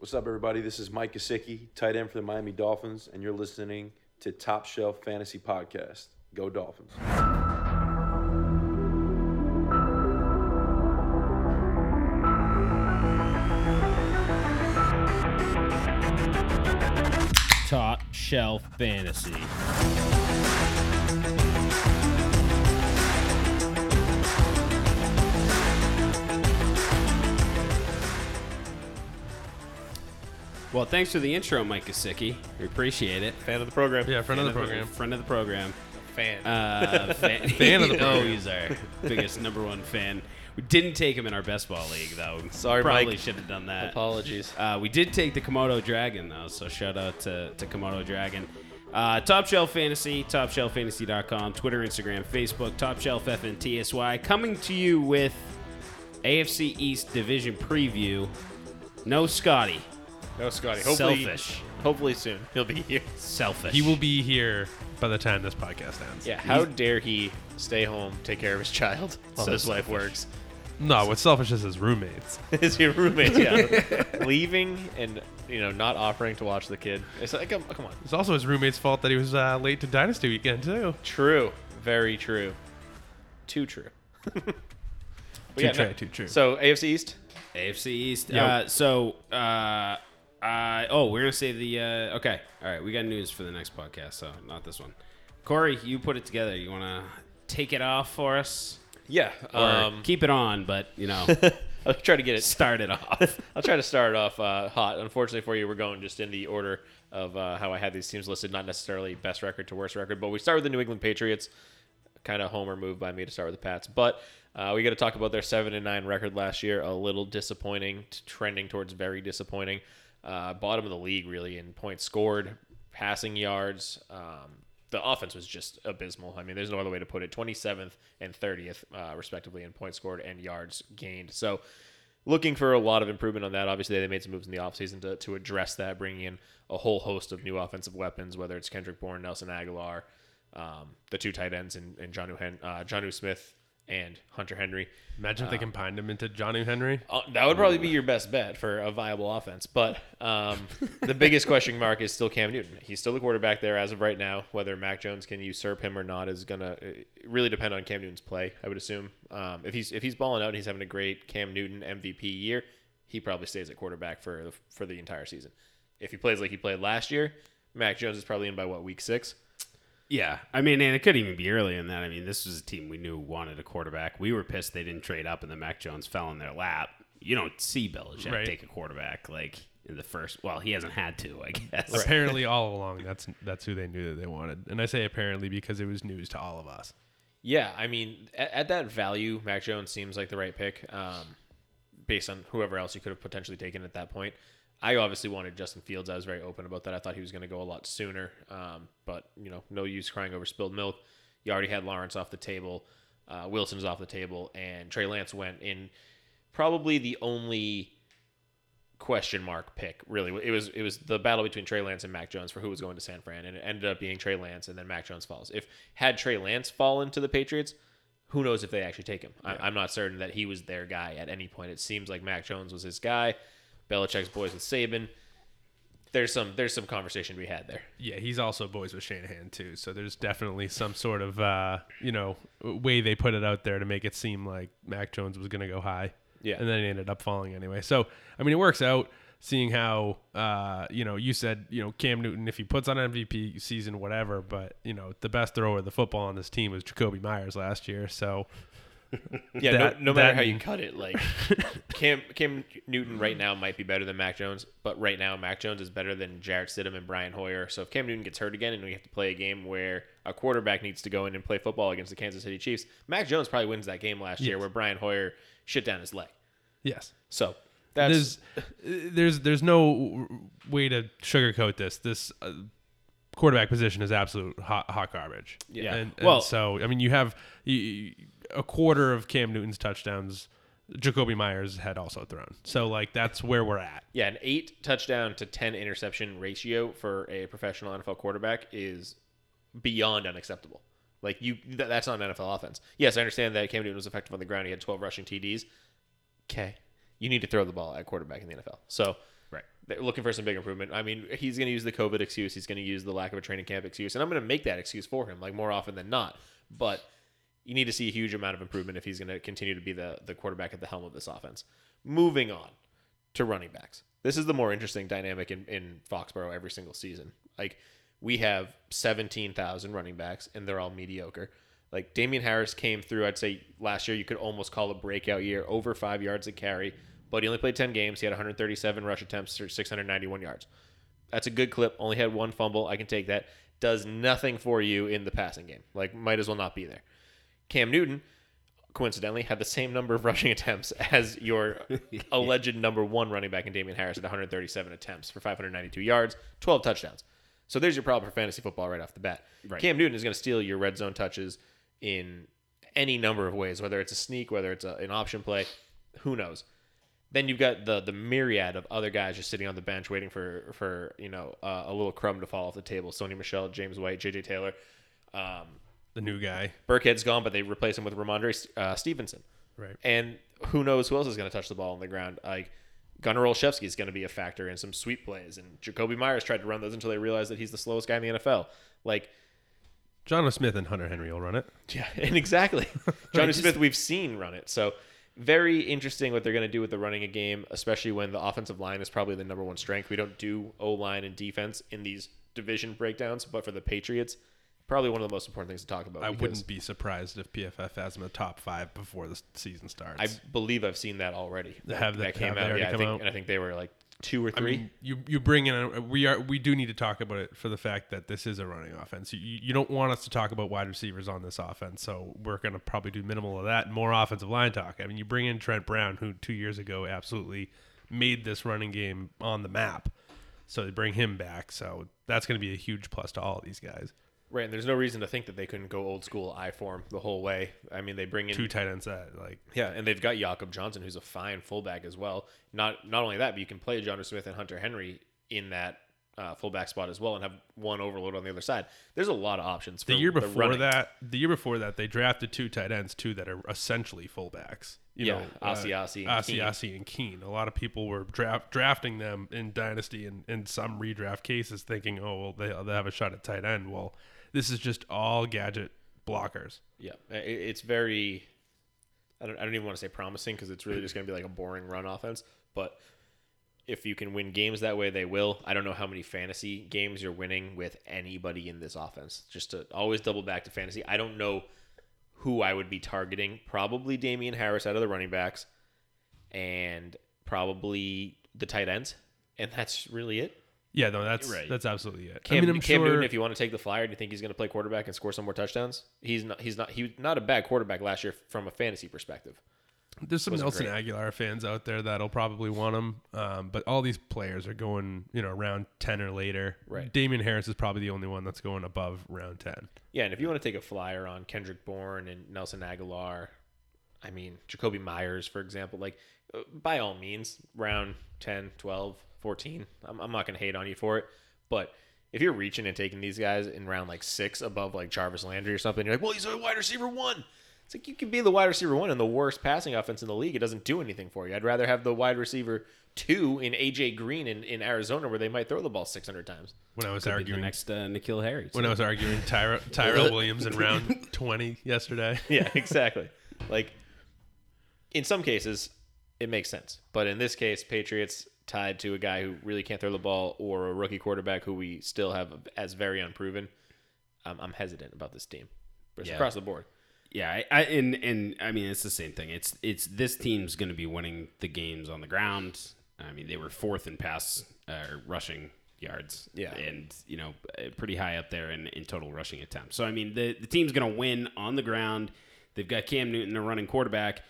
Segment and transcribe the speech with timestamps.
[0.00, 0.62] What's up, everybody?
[0.62, 4.64] This is Mike Gesicki, tight end for the Miami Dolphins, and you're listening to Top
[4.64, 6.06] Shelf Fantasy Podcast.
[6.34, 6.90] Go Dolphins.
[17.68, 20.29] Top Shelf Fantasy.
[30.72, 32.36] Well, thanks for the intro, Mike Gesicki.
[32.60, 33.34] We appreciate it.
[33.34, 34.08] Fan of the program.
[34.08, 34.86] Yeah, friend of the program.
[34.86, 35.72] Friend of the program.
[36.14, 36.46] Fan.
[36.46, 38.18] Uh, fan, Fan of the program.
[38.18, 38.68] oh, he's our
[39.02, 40.22] biggest number one fan.
[40.56, 42.40] We didn't take him in our best ball league, though.
[42.50, 43.18] Sorry, Probably Mike.
[43.18, 43.90] should have done that.
[43.90, 44.52] Apologies.
[44.58, 48.46] Uh, we did take the Komodo Dragon though, so shout out to, to Komodo Dragon.
[48.92, 55.32] Uh, Top Shelf Fantasy, TopShelfFantasy.com, Twitter, Instagram, Facebook, Top Shelf FNTSY, coming to you with
[56.24, 58.28] AFC East Division preview.
[59.04, 59.80] No Scotty,
[60.40, 60.80] No, Scotty.
[60.80, 63.02] Hopefully, selfish, hopefully soon he'll be here.
[63.16, 63.74] selfish.
[63.74, 66.26] He will be here by the time this podcast ends.
[66.26, 66.40] Yeah.
[66.40, 70.26] How dare he stay home, take care of his child while So his wife works?
[70.78, 72.38] No, what's selfish is his roommates.
[72.52, 73.36] Is your roommate?
[73.36, 74.02] Yeah.
[74.24, 77.02] Leaving and you know not offering to watch the kid.
[77.20, 77.92] It's like come, come on.
[78.02, 80.94] It's also his roommate's fault that he was uh, late to Dynasty weekend too.
[81.02, 81.52] True.
[81.82, 82.54] Very true.
[83.46, 83.88] Too true.
[84.24, 84.44] But
[85.56, 85.92] Too yeah, true, no.
[85.92, 86.28] too true.
[86.28, 87.16] So AFC East.
[87.54, 88.30] AFC East.
[88.30, 88.42] Yep.
[88.42, 89.96] Uh, so, uh,
[90.50, 91.80] uh, oh, we're gonna save the.
[91.80, 92.82] Uh, okay, all right.
[92.82, 94.94] We got news for the next podcast, so not this one.
[95.44, 96.54] Corey, you put it together.
[96.56, 97.02] You want to
[97.54, 98.78] take it off for us,
[99.08, 99.32] Yeah.
[99.54, 100.64] or Um, keep it on?
[100.64, 101.26] But you know,
[101.86, 103.40] I'll try to get it started off.
[103.56, 104.98] I'll try to start it off uh, hot.
[104.98, 106.80] Unfortunately for you, we're going just in the order
[107.12, 110.20] of uh, how I had these teams listed, not necessarily best record to worst record.
[110.20, 111.48] But we start with the New England Patriots.
[112.22, 114.20] Kind of homer move by me to start with the Pats, but
[114.54, 116.82] uh, we got to talk about their seven and nine record last year.
[116.82, 119.80] A little disappointing, trending towards very disappointing.
[120.22, 122.56] Uh, bottom of the league, really, in points scored,
[122.92, 123.98] passing yards.
[124.10, 126.34] Um, the offense was just abysmal.
[126.36, 127.30] I mean, there's no other way to put it.
[127.30, 131.30] 27th and 30th, uh, respectively, in points scored and yards gained.
[131.30, 131.60] So,
[132.26, 133.68] looking for a lot of improvement on that.
[133.68, 136.76] Obviously, they made some moves in the offseason to, to address that, bringing in a
[136.76, 140.02] whole host of new offensive weapons, whether it's Kendrick Bourne, Nelson Agholor,
[140.54, 143.54] um, the two tight ends, and, and Jonnu, Hen- uh, Jonnu Smith
[143.90, 144.88] and Hunter Henry.
[145.18, 147.00] Imagine if they combined him into Johnny Henry.
[147.10, 149.66] Uh, that would probably be your best bet for a viable offense.
[149.66, 150.66] But um,
[151.02, 152.78] the biggest question mark is still Cam Newton.
[152.80, 154.44] He's still the quarterback there as of right now.
[154.52, 156.86] Whether Mac Jones can usurp him or not is gonna uh,
[157.26, 158.54] really depend on Cam Newton's play.
[158.64, 161.26] I would assume um, if he's if he's balling out and he's having a great
[161.26, 162.62] Cam Newton MVP year,
[163.06, 165.50] he probably stays at quarterback for the, for the entire season.
[165.98, 167.34] If he plays like he played last year,
[167.74, 169.34] Mac Jones is probably in by what week six.
[170.10, 172.02] Yeah, I mean, and it could even be earlier than that.
[172.02, 174.18] I mean, this was a team we knew wanted a quarterback.
[174.18, 176.88] We were pissed they didn't trade up, and then Mac Jones fell in their lap.
[177.20, 178.44] You don't see Belichick Right.
[178.44, 180.42] take a quarterback like in the first.
[180.42, 181.94] Well, he hasn't had to, I guess.
[182.02, 184.66] Apparently, all along, that's that's who they knew that they wanted.
[184.68, 186.92] And I say apparently because it was news to all of us.
[187.42, 191.24] Yeah, I mean, at, at that value, Mac Jones seems like the right pick, um,
[192.06, 194.34] based on whoever else you could have potentially taken at that point.
[194.82, 196.08] I obviously wanted Justin Fields.
[196.08, 196.94] I was very open about that.
[196.94, 199.84] I thought he was going to go a lot sooner, um, but you know, no
[199.84, 200.96] use crying over spilled milk.
[201.44, 202.86] You already had Lawrence off the table,
[203.28, 205.90] uh, Wilson's off the table, and Trey Lance went in
[206.52, 207.92] probably the only
[208.98, 210.00] question mark pick.
[210.06, 212.70] Really, it was it was the battle between Trey Lance and Mac Jones for who
[212.70, 215.04] was going to San Fran, and it ended up being Trey Lance, and then Mac
[215.04, 215.50] Jones falls.
[215.54, 217.74] If had Trey Lance fallen to the Patriots,
[218.28, 219.32] who knows if they actually take him?
[219.44, 221.70] I, I'm not certain that he was their guy at any point.
[221.70, 223.34] It seems like Mac Jones was his guy.
[223.90, 225.08] Belichick's boys with Saban.
[226.12, 227.82] There's some there's some conversation to be had there.
[227.98, 229.76] Yeah, he's also boys with Shanahan too.
[229.76, 233.78] So there's definitely some sort of uh, you know way they put it out there
[233.78, 236.12] to make it seem like Mac Jones was going to go high.
[236.42, 236.56] Yeah.
[236.58, 237.82] and then he ended up falling anyway.
[237.82, 238.06] So
[238.38, 239.10] I mean, it works out.
[239.42, 242.96] Seeing how uh, you know you said you know Cam Newton if he puts on
[242.98, 246.72] MVP season whatever, but you know the best thrower of the football on this team
[246.72, 248.06] was Jakobi Meyers last year.
[248.06, 248.46] So
[249.60, 251.16] Yeah, That- no, no matter that how you cut it, like
[251.94, 255.58] Cam Cam Newton right now might be better than Mac Jones, but right now Mac
[255.60, 257.68] Jones is better than Jarrett Stidham and Brian Hoyer.
[257.68, 260.04] So if Cam Newton gets hurt again and we have to play a game where
[260.24, 263.26] a quarterback needs to go in and play football against the Kansas City Chiefs, Mac
[263.26, 265.32] Jones probably wins that game last year where Brian Hoyer
[265.64, 266.28] shit down his leg.
[266.84, 267.56] yes, So
[267.94, 268.38] that's
[268.84, 270.28] there's there's there's no
[270.70, 271.98] way to sugarcoat this.
[271.98, 272.52] This uh,
[273.36, 275.58] quarterback position is absolute hot, hot garbage.
[275.68, 275.94] Yeah.
[275.96, 277.34] And, and Well- so I mean, you have
[277.64, 278.14] you,
[278.54, 280.48] a quarter of Cam Newton's touchdowns.
[280.92, 282.54] Jakobi Meyers had also thrown.
[282.64, 284.02] So like that's where we're at.
[284.12, 289.14] yeah, an eight touchdown to ten interception ratio for a professional NFL quarterback is
[289.80, 290.80] beyond unacceptable.
[291.22, 292.80] Like you, th- that's not an NFL offense.
[292.98, 294.66] Yes, I understand that Cam Newton was effective on the ground.
[294.66, 295.64] He had 12 rushing TDs.
[296.50, 296.74] Okay,
[297.20, 298.78] you need to throw the ball at quarterback in the NFL.
[298.88, 299.16] So
[299.52, 299.64] Right.
[299.88, 300.92] They're looking for some big improvement.
[300.92, 302.54] I mean, he's going to use the COVID excuse.
[302.54, 304.46] He's going to use the lack of a training camp excuse, and I'm going to
[304.46, 306.36] make that excuse for him, like more often than not.
[306.70, 307.02] But
[307.64, 309.80] you need to see a huge amount of improvement if he's going to continue to
[309.80, 311.64] be the the quarterback at the helm of this offense.
[312.04, 312.70] Moving on
[313.34, 314.02] to running backs.
[314.22, 317.32] This is the more interesting dynamic in, in Foxborough every single season.
[317.58, 317.78] Like
[318.20, 321.50] we have 17,000 running backs and they're all mediocre.
[321.92, 325.42] Like Damien Harris came through, I'd say last year you could almost call a breakout
[325.42, 326.94] year, over five yards a carry,
[327.30, 328.20] but he only played 10 games.
[328.20, 330.66] He had 137 rush attempts for 691 yards.
[331.32, 331.96] That's a good clip.
[331.98, 332.86] Only had one fumble.
[332.86, 333.46] I can take that.
[333.80, 335.82] Does nothing for you in the passing game.
[335.94, 337.02] Like might as well not be there.
[337.70, 338.20] Cam Newton,
[338.92, 341.78] coincidentally, had the same number of rushing attempts as your
[342.32, 346.82] alleged number one running back in Damien Harris at 137 attempts for 592 yards, 12
[346.82, 347.24] touchdowns.
[347.68, 349.44] So there's your problem for fantasy football right off the bat.
[349.66, 349.80] Right.
[349.80, 351.56] Cam Newton is going to steal your red zone touches
[352.00, 352.48] in
[352.96, 355.66] any number of ways, whether it's a sneak, whether it's a, an option play,
[356.20, 356.64] who knows.
[357.30, 360.30] Then you've got the the myriad of other guys just sitting on the bench waiting
[360.30, 363.12] for for you know uh, a little crumb to fall off the table.
[363.12, 364.42] Sony Michel, James White, J.J.
[364.42, 364.72] Taylor.
[365.32, 365.68] Um,
[366.14, 366.72] The new guy.
[366.88, 369.42] Burkhead's gone, but they replace him with Rhamondre uh, Stevenson.
[369.76, 369.96] Right.
[370.02, 370.36] And
[370.66, 372.38] who knows who else is going to touch the ball on the ground?
[372.44, 372.70] Like
[373.20, 376.44] Gunner Olszewski is going to be a factor in some sweep plays, and Jakobi Meyers
[376.44, 378.66] tried to run those until they realized that he's the slowest guy in the NFL.
[379.04, 379.30] Like,
[380.26, 381.66] John Smith and Hunter Henry will run it.
[381.90, 382.86] yeah, and exactly,
[383.34, 384.68] Johnny Smith we've seen run it.
[384.68, 384.92] So
[385.36, 388.40] very interesting what they're going to do with the running a game, especially when the
[388.40, 390.10] offensive line is probably the number one strength.
[390.10, 394.36] We don't do O line and defense in these division breakdowns, but for the Patriots,
[394.90, 396.24] probably one of the most important things to talk about.
[396.24, 399.88] I wouldn't be surprised if PFF has him in the top five before the season
[399.88, 400.20] starts.
[400.20, 401.76] I believe I've seen that already.
[401.84, 402.76] They have that- that came out.
[402.76, 403.20] Yeah, I think, out?
[403.20, 404.70] and I think they were like two or I three.
[404.76, 407.56] mean, you you bring in a, we are we do need to talk about it
[407.56, 409.32] for the fact that this is a running offense.
[409.32, 412.58] You, you don't want us to talk about wide receivers on this offense, so we're
[412.58, 414.96] going to probably do minimal of that and more offensive line talk.
[415.02, 417.70] I mean, you bring in Trent Brown, who two years ago absolutely
[418.10, 420.08] made this running game on the map,
[420.66, 421.70] so they bring him back.
[421.70, 424.12] So that's going to be a huge plus to all of these guys.
[424.52, 427.04] Right, and there's no reason to think that they couldn't go old school I form
[427.10, 427.70] the whole way.
[427.92, 430.72] I mean, they bring in Two tight ends that like yeah, and they've got Jakob
[430.72, 432.46] Johnson, who's a fine fullback as well.
[432.72, 435.20] Not not only that, but you can play John Smith and Hunter Henry
[435.50, 435.98] in that
[436.36, 438.86] uh, fullback spot as well, and have one overload on the other side.
[439.14, 440.02] There's a lot of options.
[440.02, 440.78] For the year before running.
[440.80, 444.98] that, the year before that, they drafted two tight ends, two that are essentially fullbacks.
[445.14, 446.60] You Yeah, know, uh, Asiasi and Asi-.
[446.60, 447.42] Asi and Keene.
[447.42, 451.82] A lot of people were draft, drafting them in dynasty and in some redraft cases,
[451.82, 454.14] thinking, "Oh, well, they they have a shot at tight end." Well,
[454.52, 455.92] this is just all gadget
[456.26, 456.80] blockers.
[456.98, 458.44] Yeah, it's very.
[459.40, 459.58] I don't.
[459.58, 461.44] I don't even want to say promising because it's really just going to be like
[461.44, 462.44] a boring run offense.
[462.74, 462.96] But
[463.86, 465.58] if you can win games that way, they will.
[465.64, 469.42] I don't know how many fantasy games you're winning with anybody in this offense.
[469.50, 471.04] Just to always double back to fantasy.
[471.06, 471.64] I don't know
[472.34, 473.60] who I would be targeting.
[473.66, 475.66] Probably Damien Harris out of the running backs,
[476.50, 479.14] and probably the tight ends,
[479.58, 480.59] and that's really it.
[480.92, 481.68] Yeah, no, that's Right.
[481.68, 482.42] that's absolutely it.
[482.42, 483.06] Cam, I mean, I'm Cam sure.
[483.08, 484.68] Newton, if you want to take the flyer, do you think he's going to play
[484.68, 486.02] quarterback and score some more touchdowns?
[486.20, 486.60] He's not.
[486.60, 486.90] He's not.
[486.90, 489.60] He was not a bad quarterback last year from a fantasy perspective.
[490.22, 491.06] There's some Nelson great.
[491.06, 495.24] Agholor fans out there that'll probably want him, um, but all these players are going,
[495.32, 496.76] you know, around ten or later.
[496.86, 497.10] Right.
[497.10, 499.88] Damien Harris is probably the only one that's going above round ten.
[500.12, 503.46] Yeah, and if you want to take a flyer on Kendrick Bourne and Nelson Agholor,
[504.22, 506.18] I mean, Jakobi Meyers, for example, like,
[506.82, 510.94] by all means, round 10, 12, 14, I'm, I'm not going to hate on you
[510.94, 511.26] for it.
[511.68, 511.92] But
[512.32, 515.72] if you're reaching and taking these guys in round like six above like Jarvis Landry
[515.72, 517.44] or something, you're like, well, he's a wide receiver one.
[517.84, 520.28] It's like you can be the wide receiver one in the worst passing offense in
[520.28, 520.54] the league.
[520.54, 521.56] It doesn't do anything for you.
[521.56, 525.48] I'd rather have the wide receiver two in AJ Green in, in Arizona where they
[525.48, 526.74] might throw the ball 600 times.
[526.94, 528.68] When I was Could be the arguing next uh, N'Keal Harry.
[528.72, 532.38] when I was arguing Tyra, Tyrell Williams in round 20 yesterday.
[532.48, 533.28] yeah, exactly.
[533.68, 533.92] Like
[535.10, 535.90] in some cases,
[536.40, 540.00] it makes sense, but in this case, Patriots tied to a guy who really can't
[540.00, 543.68] throw the ball or a rookie quarterback who we still have as very unproven.
[544.44, 545.68] I'm, I'm hesitant about this team.
[546.22, 546.34] Yeah.
[546.34, 546.84] across the board.
[547.30, 549.50] Yeah, I, I and and I mean it's the same thing.
[549.50, 552.80] It's it's this team's going to be winning the games on the ground.
[553.18, 555.70] I mean they were fourth in pass uh, rushing
[556.00, 556.50] yards.
[556.54, 556.74] Yeah.
[556.74, 559.96] and you know uh, pretty high up there in, in total rushing attempts.
[559.96, 562.32] So I mean the the team's going to win on the ground.
[562.74, 564.42] They've got Cam Newton, a running quarterback.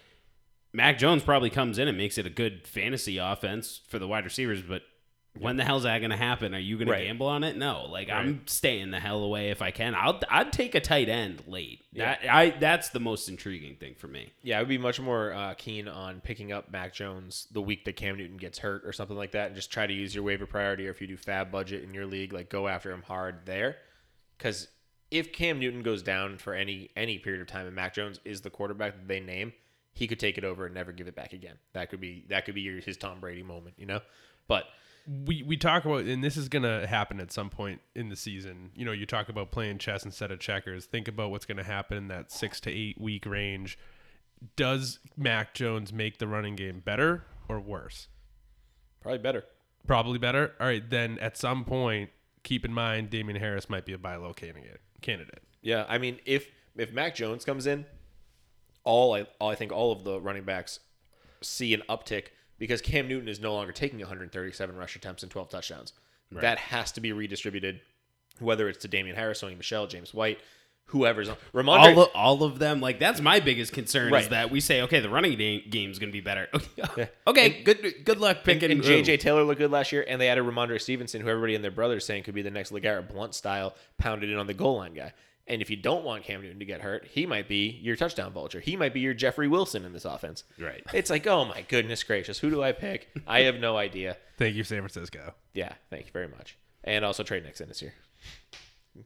[0.73, 4.25] Mac Jones probably comes in and makes it a good fantasy offense for the wide
[4.25, 4.83] receivers, but
[5.39, 6.55] when the hell's that going to happen?
[6.55, 7.01] Are you going Right.
[7.01, 7.57] to gamble on it?
[7.57, 7.85] No.
[7.85, 9.95] Like I'm staying the hell away if I can.
[9.95, 11.83] I'll I'd take a tight end late.
[11.95, 14.33] That I that's the most intriguing thing for me.
[14.43, 17.85] Yeah, I would be much more uh, keen on picking up Mac Jones the week
[17.85, 20.25] that Cam Newton gets hurt or something like that, and just try to use your
[20.25, 20.89] waiver priority.
[20.89, 23.77] Or if you do FAAB budget in your league, like go after him hard there,
[24.37, 24.67] because
[25.13, 28.41] if Cam Newton goes down for any any period of time and Mac Jones is
[28.41, 29.53] the quarterback that they name,
[29.93, 31.57] he could take it over and never give it back again.
[31.73, 34.01] That could be that could be your, his Tom Brady moment, you know.
[34.49, 34.65] But
[35.25, 38.17] we we talk about and this is going to happen at some point in the
[38.17, 41.57] season you know you talk about playing chess instead of checkers think about what's going
[41.57, 43.79] to happen in that six to eight week range
[44.57, 48.09] does mac jones make the running game better or worse
[49.01, 49.45] Probably better.
[49.87, 52.11] probably better all right then at some point
[52.43, 56.19] keep in mind Damien harris might be a buy low candidate candidate Yeah, I mean,
[56.27, 57.87] if if Mac Jones comes in,
[58.85, 60.81] all I all I think all of the running backs
[61.43, 62.27] see an uptick
[62.59, 65.93] because Cam Newton is no longer taking 137 rush attempts and 12 touchdowns.
[66.33, 67.81] That has to be redistributed,
[68.39, 70.39] whether it's to Damien Harris, Sony Michel, James White,
[70.87, 71.37] whoever's on.
[71.53, 74.83] Rhamondre, all of, all of them like that's my biggest concern is that we say
[74.83, 76.49] okay the running game is gonna be better
[77.27, 80.29] okay good good luck and, picking and JJ Taylor looked good last year, and they
[80.29, 83.09] added Rhamondre Stevenson, who everybody and their brother is saying could be the next LeGarrette
[83.09, 85.13] Blunt style pounded in on the goal line guy.
[85.47, 88.33] And if you don't want Cam Newton to get hurt, he might be your touchdown
[88.33, 88.61] vulture.
[88.61, 90.45] He might be your Jeffrey Wilson in this offense.
[90.59, 90.83] Right.
[90.95, 93.09] It's like, oh my goodness gracious, who do I pick?
[93.27, 94.17] I have no idea.
[94.39, 96.57] thank you san francisco Yeah, thank you very much.
[96.85, 97.95] And also trade Nixon this year.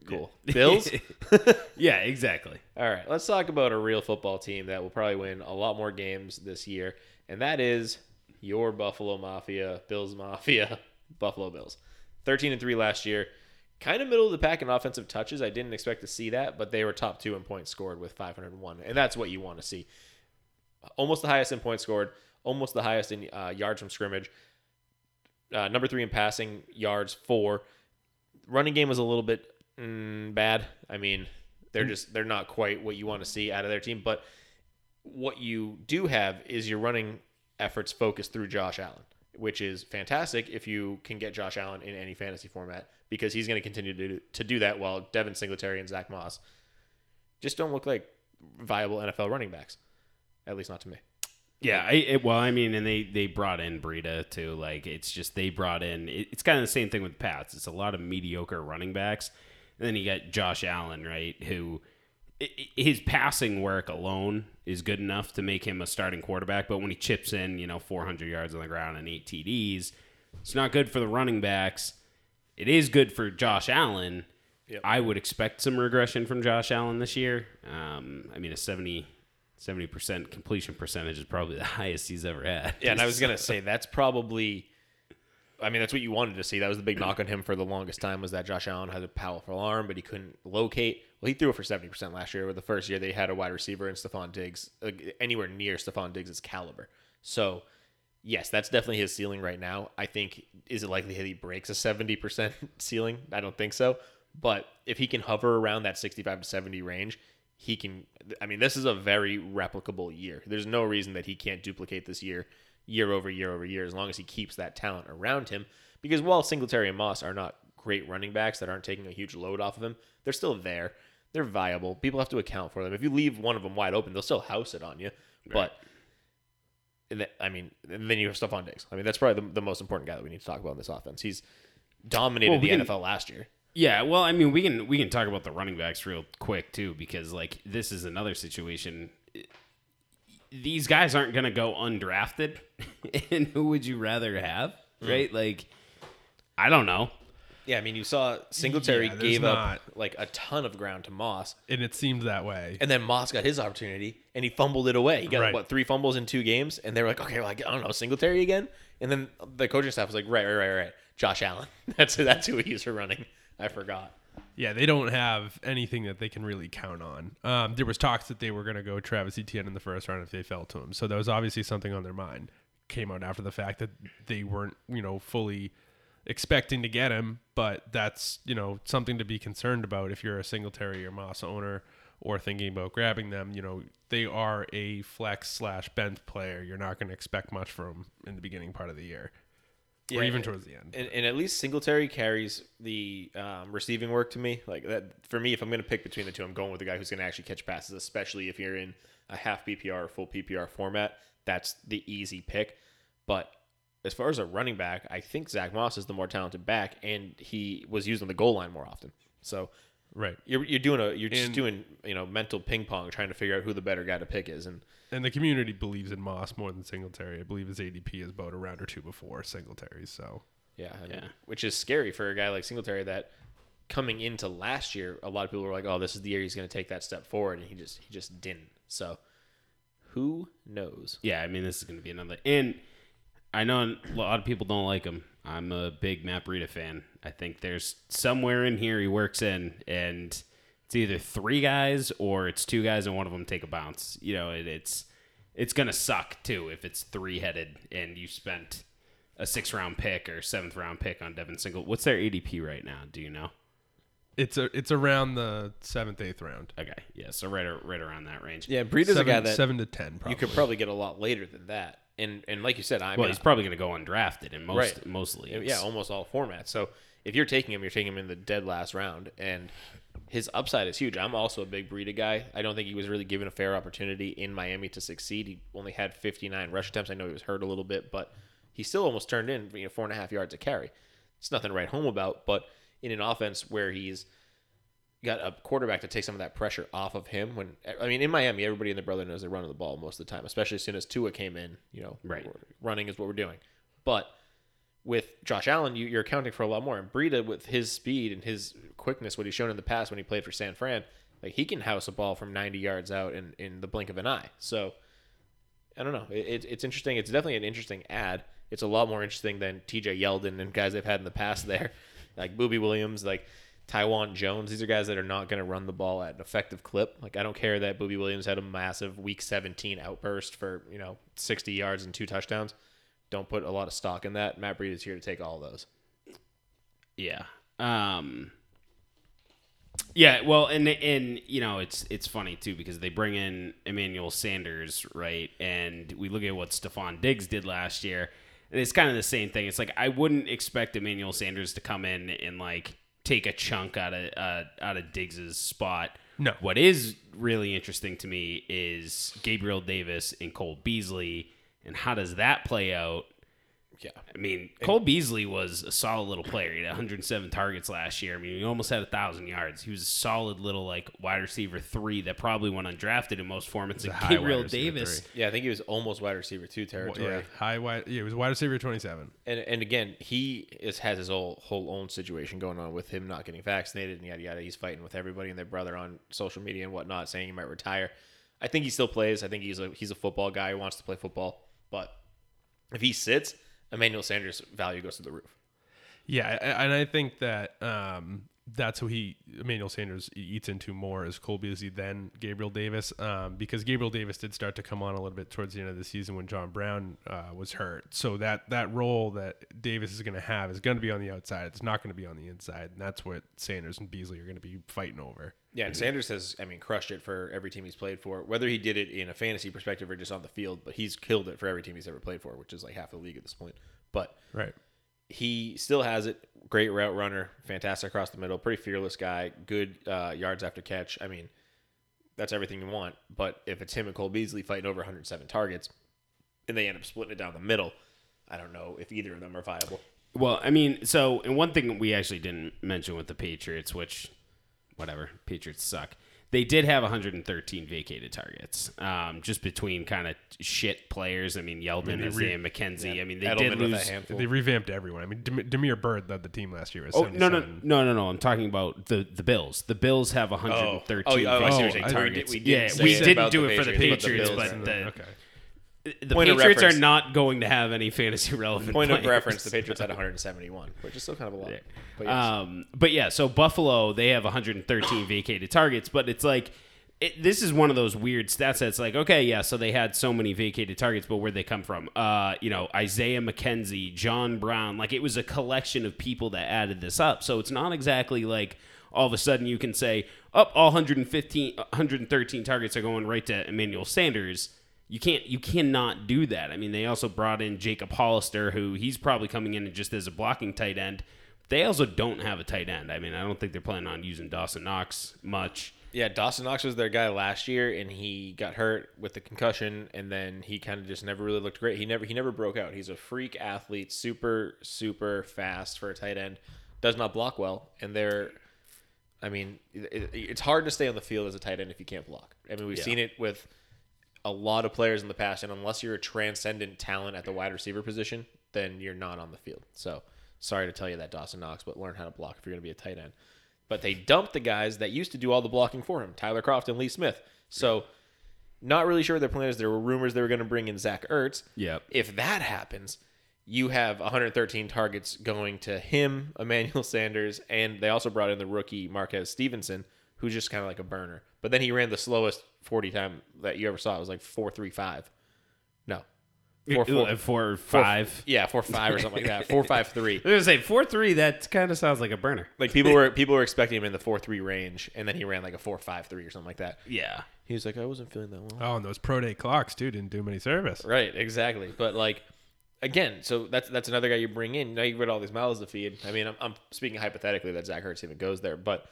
[0.07, 0.31] Cool.
[0.45, 0.89] Bills?
[1.77, 5.41] yeah exactly All right, let's talk about a real football team that will probably win
[5.41, 6.95] a lot more games this year,
[7.27, 7.97] and that is
[8.41, 10.79] your Buffalo Mafia, Bills Mafia,
[11.19, 11.77] Buffalo Bills.
[12.25, 13.27] 13 and 3 last year.
[13.79, 15.41] Kind of middle of the pack in offensive touches.
[15.41, 18.13] I didn't expect to see that, but they were top 2 in points scored with
[18.13, 19.85] 501, and that's what you want to see.
[20.97, 22.11] Almost the highest in points scored,
[22.43, 24.31] almost the highest in uh, yards from scrimmage.
[25.53, 27.63] Uh, number 3 in passing yards, 4.
[28.47, 29.45] Running game was a little bit
[29.79, 30.65] mm, bad.
[30.89, 31.27] I mean,
[31.71, 34.01] they're just they're not quite what you want to see out of their team.
[34.03, 34.23] But
[35.03, 37.19] what you do have is your running
[37.59, 39.01] efforts focused through Josh Allen,
[39.39, 43.47] which is fantastic if you can get Josh Allen in any fantasy format because he's
[43.47, 46.39] going to continue to do, to do that while Devin Singletary and Zach Moss
[47.41, 48.07] just don't look like
[48.59, 49.77] viable NFL running backs,
[50.47, 50.97] at least not to me.
[51.61, 54.53] Yeah, I, it, well, I mean, and they they brought in Breida too.
[54.55, 56.09] Like, it's just they brought in.
[56.09, 57.53] It, it's kind of the same thing with Pats.
[57.53, 59.31] It's a lot of mediocre running backs,
[59.79, 61.41] and then you got Josh Allen, right?
[61.43, 61.81] Who
[62.39, 66.89] his passing work alone is good enough to make him a starting quarterback, but when
[66.89, 69.91] he chips in, you know, 400 yards on the ground and eight TDs,
[70.41, 71.93] it's not good for the running backs.
[72.57, 74.25] It is good for Josh Allen.
[74.67, 74.81] Yep.
[74.83, 77.45] I would expect some regression from Josh Allen this year.
[77.69, 79.05] Um, I mean, a 70
[79.91, 82.75] percent completion percentage is probably the highest he's ever had.
[82.81, 84.65] Yeah, and I was gonna say that's probably.
[85.61, 86.59] I mean, that's what you wanted to see.
[86.59, 88.89] That was the big knock on him for the longest time was that Josh Allen
[88.89, 91.01] had a powerful arm, but he couldn't locate.
[91.25, 92.45] Well, he threw it for seventy percent last year.
[92.45, 95.77] With the first year, they had a wide receiver in Stefon Diggs, uh, anywhere near
[95.77, 96.87] Stefon Diggs' caliber.
[97.23, 97.63] So,
[98.21, 99.89] yes, that's definitely his ceiling right now.
[99.97, 103.17] I think is it likely that he breaks a seventy percent ceiling?
[103.31, 103.97] I don't think so.
[104.39, 107.17] But if he can hover around that sixty-five to seventy range,
[107.57, 108.05] he can.
[108.39, 110.43] I mean, this is a very replicable year.
[110.45, 112.45] There's no reason that he can't duplicate this year,
[112.85, 115.65] year over year over year, as long as he keeps that talent around him.
[116.03, 119.33] Because while Singletary and Moss are not great running backs that aren't taking a huge
[119.35, 120.91] load off of him, they're still there.
[121.35, 121.95] They're viable.
[121.95, 122.93] People have to account for them.
[122.93, 125.11] If you leave one of them wide open, they'll still house it on you.
[125.51, 125.73] But
[127.11, 128.85] and that- I mean, then you have Stefon Diggs.
[128.91, 130.71] I mean, that's probably the, the most important guy that we need to talk about
[130.71, 131.21] in this offense.
[131.21, 131.43] He's
[132.07, 133.47] dominated Well, we the can- NFL last year.
[133.73, 136.71] Yeah, well, I mean, we can we can talk about the running backs real quick
[136.71, 139.09] too, because like this is another situation.
[140.51, 142.59] These guys aren't going to go undrafted,
[143.31, 144.73] and who would you rather have?
[145.01, 145.09] Hmm.
[145.09, 145.33] Right?
[145.33, 145.65] Like,
[146.57, 147.09] I don't know.
[147.65, 151.05] Yeah, I mean, you saw Singletary Yeah, gave not- up like a ton of ground
[151.05, 154.49] to Moss, and it seemed that way and then Moss got his opportunity and he
[154.49, 155.21] fumbled it away.
[155.21, 155.53] He got Right.
[155.53, 157.91] what three fumbles in two games, and they were like, okay, well, I don't know,
[157.91, 158.67] Singletary again.
[159.01, 161.67] And then the coaching staff was like, right, right, right, right, Josh Allen.
[161.97, 163.25] That's that's who he's for running.
[163.59, 164.11] I forgot.
[164.57, 167.35] Yeah, they don't have anything that they can really count on.
[167.43, 170.07] Um, there was talks that they were going to go Travis Etienne in the first
[170.09, 172.51] round if they fell to him, so that was obviously something on their mind.
[172.89, 173.89] Came out after the fact that
[174.27, 175.71] they weren't, you know, fully
[176.25, 180.39] expecting to get him, but that's you know something to be concerned about if you're
[180.39, 181.83] a Singletary or Moss owner
[182.21, 183.51] or thinking about grabbing them.
[183.53, 186.63] You know, they are a flex slash bench player.
[186.63, 189.31] You're not going to expect much from in the beginning part of the year,
[190.11, 190.93] or Yeah, even towards the end.
[190.93, 194.61] And, and at least Singletary carries the um, receiving work to me.
[194.67, 196.79] Like that for me, if I'm going to pick between the two, I'm going with
[196.79, 198.93] the guy who's going to actually catch passes, especially if you're in
[199.29, 201.17] a half PPR or full PPR format.
[201.45, 202.77] That's the easy pick.
[203.27, 203.49] But
[204.05, 206.95] as far as a running back, I think Zach Moss is the more talented back,
[207.03, 209.11] and he was used on the goal line more often.
[209.41, 209.69] So
[210.13, 210.37] right.
[210.45, 213.33] you're you're doing a you're just And- doing you know mental ping pong trying to
[213.33, 214.81] figure out who the better guy to pick is, and
[215.11, 217.39] And the community believes in Moss more than Singletary.
[217.39, 220.05] I believe his ADP is about a round or two before Singletary.
[220.05, 220.43] So
[220.77, 221.27] Yeah, and- Yeah.
[221.45, 223.31] which is scary for a guy like Singletary that
[223.87, 226.41] coming into last year, a lot of people were like, "Oh, this is the year
[226.41, 228.71] he's going to take that step forward," and he just he just didn't.
[228.87, 229.19] So,
[230.09, 231.19] who knows?
[231.21, 232.37] Yeah, I mean, this is going to be another.
[232.45, 232.79] And
[233.55, 235.23] I know a lot of people don't like him.
[235.45, 237.03] I'm a big Matt Breida fan.
[237.23, 240.43] I think there's somewhere in here he works in, and
[240.85, 244.17] it's either three guys or it's two guys and one of them take a bounce.
[244.21, 245.05] You know, it, it's
[245.53, 248.83] it's gonna suck too if it's three headed and you spent
[249.37, 251.85] a six round pick or seventh round pick on Devin Single.
[251.85, 253.03] What's their ADP right now?
[253.09, 253.51] Do you know?
[254.35, 256.73] It's a it's around the seventh eighth round.
[256.77, 258.67] Okay, yeah, so right right around that range.
[258.67, 260.19] Yeah, Breed is a guy that seven to ten.
[260.19, 260.31] Probably.
[260.31, 261.99] you could probably get a lot later than that.
[262.17, 264.77] And and like you said, I Well, mean, he's probably gonna go undrafted in most
[264.97, 265.05] Right.
[265.05, 265.65] most leagues.
[265.67, 266.67] yeah, almost all formats.
[266.69, 266.89] So
[267.25, 269.71] if you're taking him, you're taking him in the dead last round, and
[270.29, 271.17] his upside is huge.
[271.17, 272.45] I'm also a big Breida guy.
[272.53, 275.47] I don't think he was really given a fair opportunity in Miami to succeed.
[275.47, 277.09] He only had 59 rush attempts.
[277.11, 278.33] I know he was hurt a little bit, but
[278.71, 280.91] he still almost turned in you know four and a half yards a carry.
[281.39, 282.63] It's nothing to write home about, but
[283.01, 284.25] in an offense where he's
[285.25, 287.55] got a quarterback to take some of that pressure off of him.
[287.55, 290.19] When I mean, in Miami, everybody and their brother knows they're running the ball most
[290.19, 291.77] of the time, especially as soon as Tua came in.
[291.91, 292.45] You know, Right.
[292.81, 293.57] running is what we're doing.
[294.05, 294.27] But
[295.03, 296.97] with Josh Allen, you, you're accounting for a lot more.
[296.97, 300.17] And Breida, with his speed and his quickness, what he's shown in the past when
[300.17, 301.03] he played for San Fran,
[301.43, 304.17] like he can house a ball from 90 yards out in, in the blink of
[304.17, 304.49] an eye.
[304.57, 304.93] So
[305.97, 306.25] I don't know.
[306.29, 307.17] It, it, it's interesting.
[307.17, 308.43] It's definitely an interesting ad.
[308.71, 311.67] It's a lot more interesting than TJ Yeldon and guys they've had in the past
[311.67, 311.91] there,
[312.37, 313.45] like Booby Williams, like
[313.87, 314.71] Taiwan Jones.
[314.71, 317.17] These are guys that are not going to run the ball at an effective clip.
[317.21, 320.97] Like I don't care that Booby Williams had a massive Week 17 outburst for you
[320.97, 322.73] know 60 yards and two touchdowns.
[323.29, 324.59] Don't put a lot of stock in that.
[324.59, 325.85] Matt Breida is here to take all those.
[327.17, 327.43] Yeah.
[327.79, 328.51] Um
[330.13, 334.31] Yeah, well and and you know, it's it's funny too because they bring in Emmanuel
[334.31, 335.49] Sanders, right?
[335.59, 338.29] And we look at what Stefon Diggs did last year,
[338.71, 339.67] and it's kind of the same thing.
[339.67, 343.97] It's like I wouldn't expect Emmanuel Sanders to come in and like take a chunk
[343.97, 346.11] out of uh, out of Diggs's spot.
[346.37, 346.53] No.
[346.61, 351.49] What is really interesting to me is Gabriel Davis and Cole Beasley
[351.85, 353.25] and how does that play out
[353.99, 354.11] Yeah.
[354.33, 356.73] I mean, Cole Beasley was a solid little player.
[356.73, 358.35] He had 107 targets last year.
[358.35, 359.81] I mean, he almost had a thousand yards.
[359.83, 363.71] He was a solid little like wide receiver three that probably went undrafted in most
[363.71, 364.03] formats.
[364.03, 365.41] a And high Gabriel Davis, three.
[365.41, 367.25] Yeah, I think he was almost wide receiver two territory.
[367.25, 368.03] yeah, high wide.
[368.07, 369.31] Yeah, he was wide receiver twenty seven.
[369.45, 373.27] And and again, he is has his whole whole own situation going on with him
[373.27, 374.61] not getting vaccinated and yada yada.
[374.61, 377.69] He's fighting with everybody and their brother on social media and whatnot, saying he might
[377.69, 378.11] retire.
[378.61, 379.43] I think he still plays.
[379.43, 381.61] I think he's a he's a football guy who wants to play football.
[381.91, 382.11] But
[382.91, 383.55] if he sits,
[383.95, 385.55] Emmanuel Sanders' value goes to the roof.
[386.27, 391.37] Yeah, and I think that um, that's who he Emmanuel Sanders eats into more is
[391.37, 395.21] Cole Beasley than Gabriel Davis, um, because Gabriel Davis did start to come on a
[395.21, 398.13] little bit towards the end of the season when John Brown uh, was hurt.
[398.15, 401.21] So that that role that Davis is going to have is going to be on
[401.21, 401.67] the outside.
[401.67, 404.45] It's not going to be on the inside, and that's what Sanders and Beasley are
[404.45, 405.53] going to be fighting over.
[405.75, 408.41] Yeah, and Sanders has, I mean, crushed it for every team he's played for.
[408.43, 411.17] Whether he did it in a fantasy perspective or just on the field, but he's
[411.17, 413.35] killed it for every team he's ever played for, which is like half the league
[413.35, 413.75] at this point.
[414.13, 414.73] But Right.
[415.27, 416.41] he still has it.
[416.69, 421.17] Great route runner, fantastic across the middle, pretty fearless guy, good uh, yards after catch.
[421.19, 421.49] I mean,
[422.37, 423.15] that's everything you want.
[423.35, 425.89] But if it's him and Cole Beasley fighting over 107 targets,
[426.69, 427.91] and they end up splitting it down the middle,
[428.47, 429.99] I don't know if either of them are viable.
[430.33, 434.31] Well, I mean, so and one thing we actually didn't mention with the Patriots, which
[434.95, 436.11] whatever, Patriots suck.
[436.51, 441.57] They did have 113 vacated targets, um, just between kind of shit players.
[441.57, 443.19] I mean, Yeldon, they Isaiah re- McKenzie.
[443.19, 444.11] I mean, they Edelman did with lose.
[444.29, 445.23] They revamped everyone.
[445.23, 447.03] I mean, Dem- Damiere Byrd led the team last year.
[447.05, 447.81] With Oh no no 77.
[447.83, 448.29] no no no!
[448.29, 449.81] I'm talking about the the Bills.
[449.87, 452.05] The Bills have 113 oh, yeah, oh, I see what you're vacated saying.
[452.05, 452.51] I- targets.
[452.51, 454.75] we did- we yeah, didn't we didn't do the it for the Patriots, but the
[454.75, 454.85] Bills but did.
[454.85, 455.29] the, okay.
[456.21, 458.93] The Point Patriots are not going to have any fantasy relevant.
[458.93, 461.71] Point of reference, the Patriots had 171, which is still kind of a lot.
[462.17, 462.45] But yes.
[462.45, 466.71] Um, but yeah, so Buffalo they have 113 vacated targets, but it's like
[467.21, 470.15] it, this is one of those weird stats that's like, okay, yeah, so they had
[470.15, 472.09] so many vacated targets, but where'd they come from?
[472.15, 476.69] Uh, you know, Isaiah McKenzie, John Brown, like it was a collection of people that
[476.69, 477.41] added this up.
[477.41, 478.77] So it's not exactly like
[479.11, 483.45] all of a sudden you can say, up all 115, 113 targets are going right
[483.45, 484.69] to Emmanuel Sanders.
[485.07, 486.71] You can't, you cannot do that.
[486.71, 490.25] I mean, they also brought in Jacob Hollister, who he's probably coming in just as
[490.25, 491.23] a blocking tight end.
[491.69, 493.11] They also don't have a tight end.
[493.11, 495.93] I mean, I don't think they're planning on using Dawson Knox much.
[496.11, 500.09] Yeah, Dawson Knox was their guy last year, and he got hurt with the concussion,
[500.13, 501.97] and then he kind of just never really looked great.
[501.97, 502.93] He never he never broke out.
[502.93, 506.57] He's a freak athlete, super super fast for a tight end.
[507.01, 508.51] Does not block well, and they're,
[509.41, 511.99] I mean, it, it's hard to stay on the field as a tight end if
[511.99, 512.55] you can't block.
[512.71, 513.03] I mean, we've Yeah.
[513.03, 513.67] seen it with
[514.45, 517.51] a lot of players in the past, and unless you're a transcendent talent at the
[517.51, 519.83] wide receiver position, then you're not on the field.
[519.91, 520.21] So
[520.59, 522.81] sorry to tell you that, Dawson Knox, but learn how to block if you're going
[522.81, 523.33] to be a tight end.
[523.89, 526.61] But they dumped the guys that used to do all the blocking for him, Tyler
[526.61, 527.41] Kroft and Lee Smith.
[527.69, 528.03] So
[528.81, 529.77] not really sure what their plan is.
[529.77, 531.63] There were rumors they were going to bring in Zach Ertz.
[531.75, 532.03] Yep.
[532.11, 533.17] If that happens,
[533.65, 538.67] you have 113 targets going to him, Emmanuel Sanders, and they also brought in the
[538.67, 540.05] rookie Marquez Stevenson,
[540.37, 541.41] who's just kind of like a burner.
[541.61, 544.15] But then he ran the slowest 40 time that you ever saw.
[544.15, 545.29] It was like 435.
[546.07, 546.21] No.
[546.93, 548.43] Four, four, four, four four- five.
[548.45, 549.67] yeah, four five or something like that.
[549.67, 550.35] Four five three.
[550.45, 551.33] I was gonna say four three.
[551.33, 552.67] That kind of sounds like a burner.
[552.77, 555.45] Like people were people were expecting him in the four three range, and then he
[555.45, 556.99] ran like a four five three or something like that.
[557.07, 557.41] Yeah.
[557.63, 558.77] He was like, I wasn't feeling that well.
[558.79, 561.01] Oh, and those pro day clocks too didn't do him any service.
[561.03, 561.91] Right, exactly.
[561.97, 562.43] But like
[563.01, 564.93] again, so that's that's another guy you bring in.
[564.93, 566.19] Now you've got all these mouths to feed.
[566.27, 569.07] I mean, I'm, I'm speaking hypothetically that Zach Ertz even goes there, but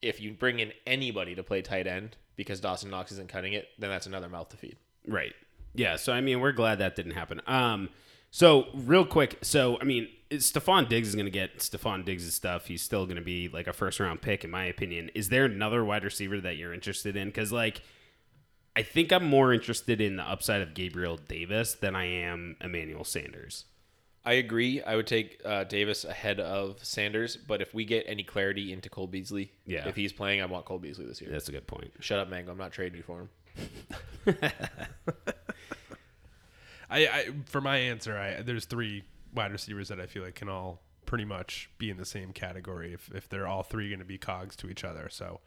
[0.00, 3.68] if you bring in anybody to play tight end because Dawson Knox isn't cutting it,
[3.78, 4.76] then that's another mouth to feed.
[5.06, 5.34] Right.
[5.74, 5.96] Yeah.
[5.96, 7.42] So I mean, we're glad that didn't happen.
[7.46, 7.90] Um.
[8.30, 9.38] So real quick.
[9.42, 12.66] So I mean, Stefon Diggs is going to get Stefon Diggs' stuff.
[12.66, 15.10] He's still going to be like a first round pick, in my opinion.
[15.14, 17.28] Is there another wide receiver that you're interested in?
[17.28, 17.82] Because like,
[18.76, 23.04] I think I'm more interested in the upside of Gabriel Davis than I am Emmanuel
[23.04, 23.64] Sanders.
[24.28, 24.82] I agree.
[24.82, 28.90] I would take uh, Davis ahead of Sanders, but if we get any clarity into
[28.90, 29.88] Cole Beasley, Yeah.
[29.88, 31.30] if he's playing, I want Cole Beasley this year.
[31.30, 31.92] That's a good point.
[32.00, 32.52] Shut up, Mango.
[32.52, 34.36] I'm not trading you for him.
[36.90, 40.48] I, I for my answer, I there's three wide receivers that I feel like can
[40.50, 44.04] all pretty much be in the same category if if they're all three going to
[44.04, 45.08] be cogs to each other.
[45.10, 45.40] So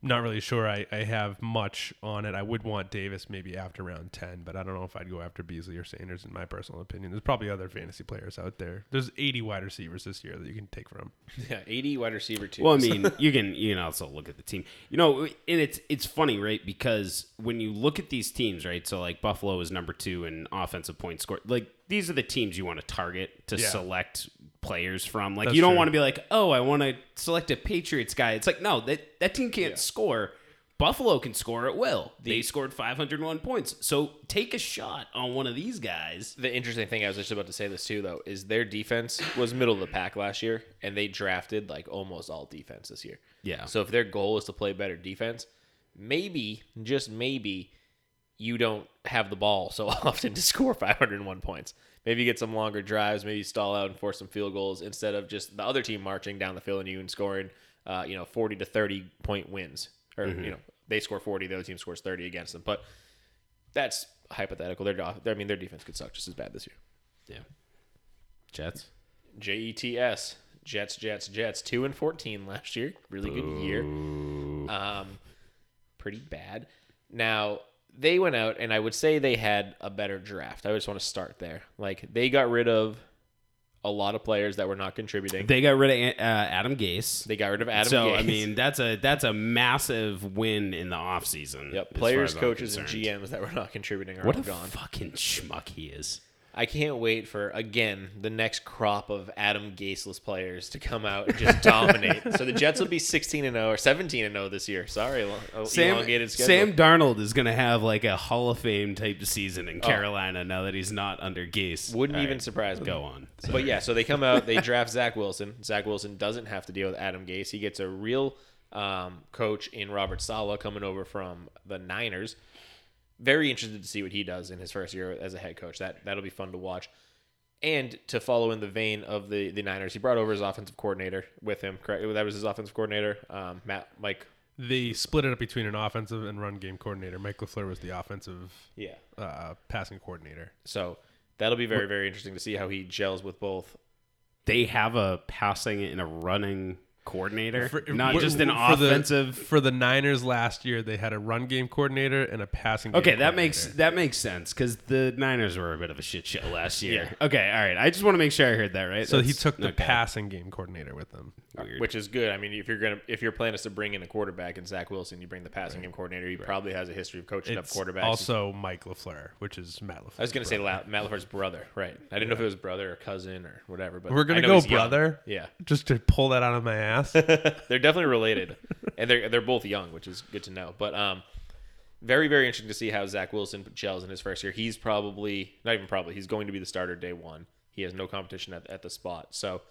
[0.00, 2.34] not really sure I, I have much on it.
[2.34, 5.20] I would want Davis maybe after round 10, but I don't know if I'd go
[5.20, 7.10] after Beasley or Sanders in my personal opinion.
[7.10, 8.84] There's probably other fantasy players out there.
[8.90, 11.12] There's 80 wide receivers this year that you can take from.
[11.50, 12.62] Yeah, 80 wide receiver too.
[12.62, 14.64] Well, I mean, you can you can also look at the team.
[14.90, 16.64] You know, and it's it's funny, right?
[16.64, 18.86] Because when you look at these teams, right?
[18.86, 21.40] So like Buffalo is number two in offensive points scored.
[21.46, 23.68] Like these are the teams you want to target to Yeah.
[23.68, 24.28] select
[24.68, 25.34] players from.
[25.34, 25.78] Like That's you don't true.
[25.78, 28.32] want to be like, oh, I want to select a Patriots guy.
[28.32, 30.32] It's like no, that that team can't score.
[30.78, 32.12] Buffalo can score at will.
[32.22, 33.74] they scored 501 points.
[33.80, 36.36] So take a shot on one of these guys.
[36.38, 39.20] the interesting thing I was just about to say this too though is their defense
[39.36, 43.04] was middle of the pack last year and they drafted like almost all defense this
[43.04, 43.18] year.
[43.42, 43.64] Yeah.
[43.64, 45.46] So if their goal is to play better defense,
[45.96, 47.72] maybe just maybe
[48.36, 51.74] you don't have the ball so often to score 501 points.
[52.06, 55.14] Maybe you get some longer drives, maybe stall out and force some field goals instead
[55.14, 57.50] of just the other team marching down the field and you and scoring
[57.86, 60.58] uh, you know 40 to 30 point wins or you know
[60.88, 62.62] they score 40 the other team scores 30 against them.
[62.64, 62.82] But
[63.72, 64.84] that's hypothetical.
[64.84, 66.76] Their, I mean, their defense could suck just as bad this year.
[67.26, 67.44] Yeah.
[68.52, 68.86] Jets.
[69.38, 70.36] J E T S.
[70.64, 71.62] Jets, Jets, Jets.
[71.62, 72.94] Two and fourteen last year.
[73.10, 73.82] Really good year.
[73.82, 75.18] Um,
[75.98, 76.66] pretty bad.
[77.10, 77.60] Now
[77.98, 80.66] they went out, and I would say they had a better draft.
[80.66, 81.62] I just want to start there.
[81.76, 82.96] Like they got rid of
[83.84, 85.46] a lot of players that were not contributing.
[85.46, 87.24] They, got rid of uh, Adam Gase.
[87.24, 87.88] They got rid of Adam.
[87.88, 91.72] so I mean that's a that's a massive win in the offseason.
[91.72, 94.68] yep, players, coaches, and GMs that were not contributing are What all a gone.
[94.68, 96.20] fucking schmuck he is.
[96.58, 101.28] I can't wait for again the next crop of Adam Gaseless players to come out
[101.28, 102.20] and just dominate.
[102.36, 104.88] So the Jets will be 16 and 0 or 17 and 0 this year.
[104.88, 105.22] Sorry,
[105.54, 106.46] oh, Sam, elongated schedule.
[106.46, 109.70] Sam Darnold is going to have like a Hall of Fame type season Oh.
[109.70, 111.94] in Carolina now that he's not under Gase.
[111.94, 112.86] Wouldn't All even right, surprise me.
[112.86, 113.28] Go on.
[113.52, 115.62] But yeah, so they come out, they draft Zach Wilson.
[115.62, 117.50] Zach Wilson doesn't have to deal with Adam Gase.
[117.50, 118.34] He gets a real
[118.72, 122.34] um, coach in Robert Saleh coming over from the Niners.
[123.20, 125.78] Very interested to see what he does in his first year as a head coach.
[125.78, 126.88] That that'll be fun to watch.
[127.60, 130.76] And to follow in the vein of the the Niners, he brought over his offensive
[130.76, 131.78] coordinator with him.
[131.82, 132.04] Correct?
[132.14, 134.26] That was his offensive coordinator, um, Matt Mike.
[134.56, 137.18] They split it up between an offensive and run game coordinator.
[137.18, 138.94] Mike LaFleur was the offensive Yeah.
[139.16, 140.52] uh, passing coordinator.
[140.64, 140.98] So
[141.38, 143.76] that'll be very very interesting to see how he gels with both.
[144.44, 146.78] They have a passing and a running
[147.08, 149.36] coordinator, For- not for- just an for the- offensive.
[149.36, 152.92] for the Niners last year, they had a run game coordinator and a passing.
[152.92, 156.02] Game Okay, that makes that makes sense because the Niners were a bit of a
[156.02, 157.16] shit show last year.
[157.20, 157.76] Okay, all right.
[157.78, 159.08] I just want to make sure I heard that right.
[159.08, 159.84] So he took the okay.
[159.84, 161.32] passing game coordinator with them.
[161.56, 161.70] Weird.
[161.70, 162.30] Uh, which is good.
[162.30, 164.68] I mean, if you're gonna if your plan is to bring in a quarterback and
[164.68, 166.28] Zach Wilson, you bring the passing game coordinator.
[166.28, 168.04] He probably has a history of coaching It's up quarterbacks.
[168.04, 170.18] also Mike LaFleur, which is Matt LaFleur.
[170.18, 171.96] I was gonna say La- Matt LaFleur's brother, right?
[172.12, 173.98] I didn't know if it was brother or cousin or whatever.
[173.98, 174.88] But We're gonna know go he's young.
[174.88, 176.97] brother, Yeah, just to pull that out of my ass.
[177.12, 178.56] they're definitely related,
[178.96, 180.74] and they're they're both young, which is good to know.
[180.78, 181.22] But um,
[182.02, 184.52] very very interesting to see how Zach Wilson gels in his first year.
[184.52, 187.46] He's probably not even probably he's going to be the starter day one.
[187.70, 189.62] He has no competition at, at the spot, so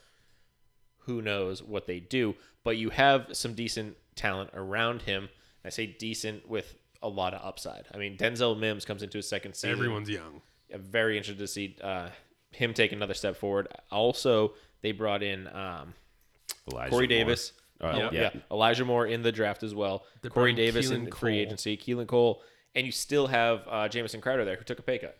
[0.99, 2.35] who knows what they do.
[2.63, 5.29] But you have some decent talent around him.
[5.65, 7.85] I say decent with a lot of upside.
[7.93, 9.71] I mean, Denzel Mims comes into his second season.
[9.71, 10.41] Everyone's young.
[10.73, 12.09] I'm very interested to see uh,
[12.51, 13.67] him take another step forward.
[13.91, 15.93] Also, they brought in um,
[16.71, 17.17] Elijah Corey Moore.
[17.17, 17.53] Davis.
[17.79, 18.09] Oh, yeah.
[18.11, 18.29] yeah.
[18.51, 20.03] Elijah Moore in the draft as well.
[20.21, 21.41] They Corey Davis Keelan in free Cole.
[21.41, 21.77] agency.
[21.77, 22.41] Keelan Cole,
[22.75, 25.17] and you still have uh, Jamison Crowder there who took a pay cut.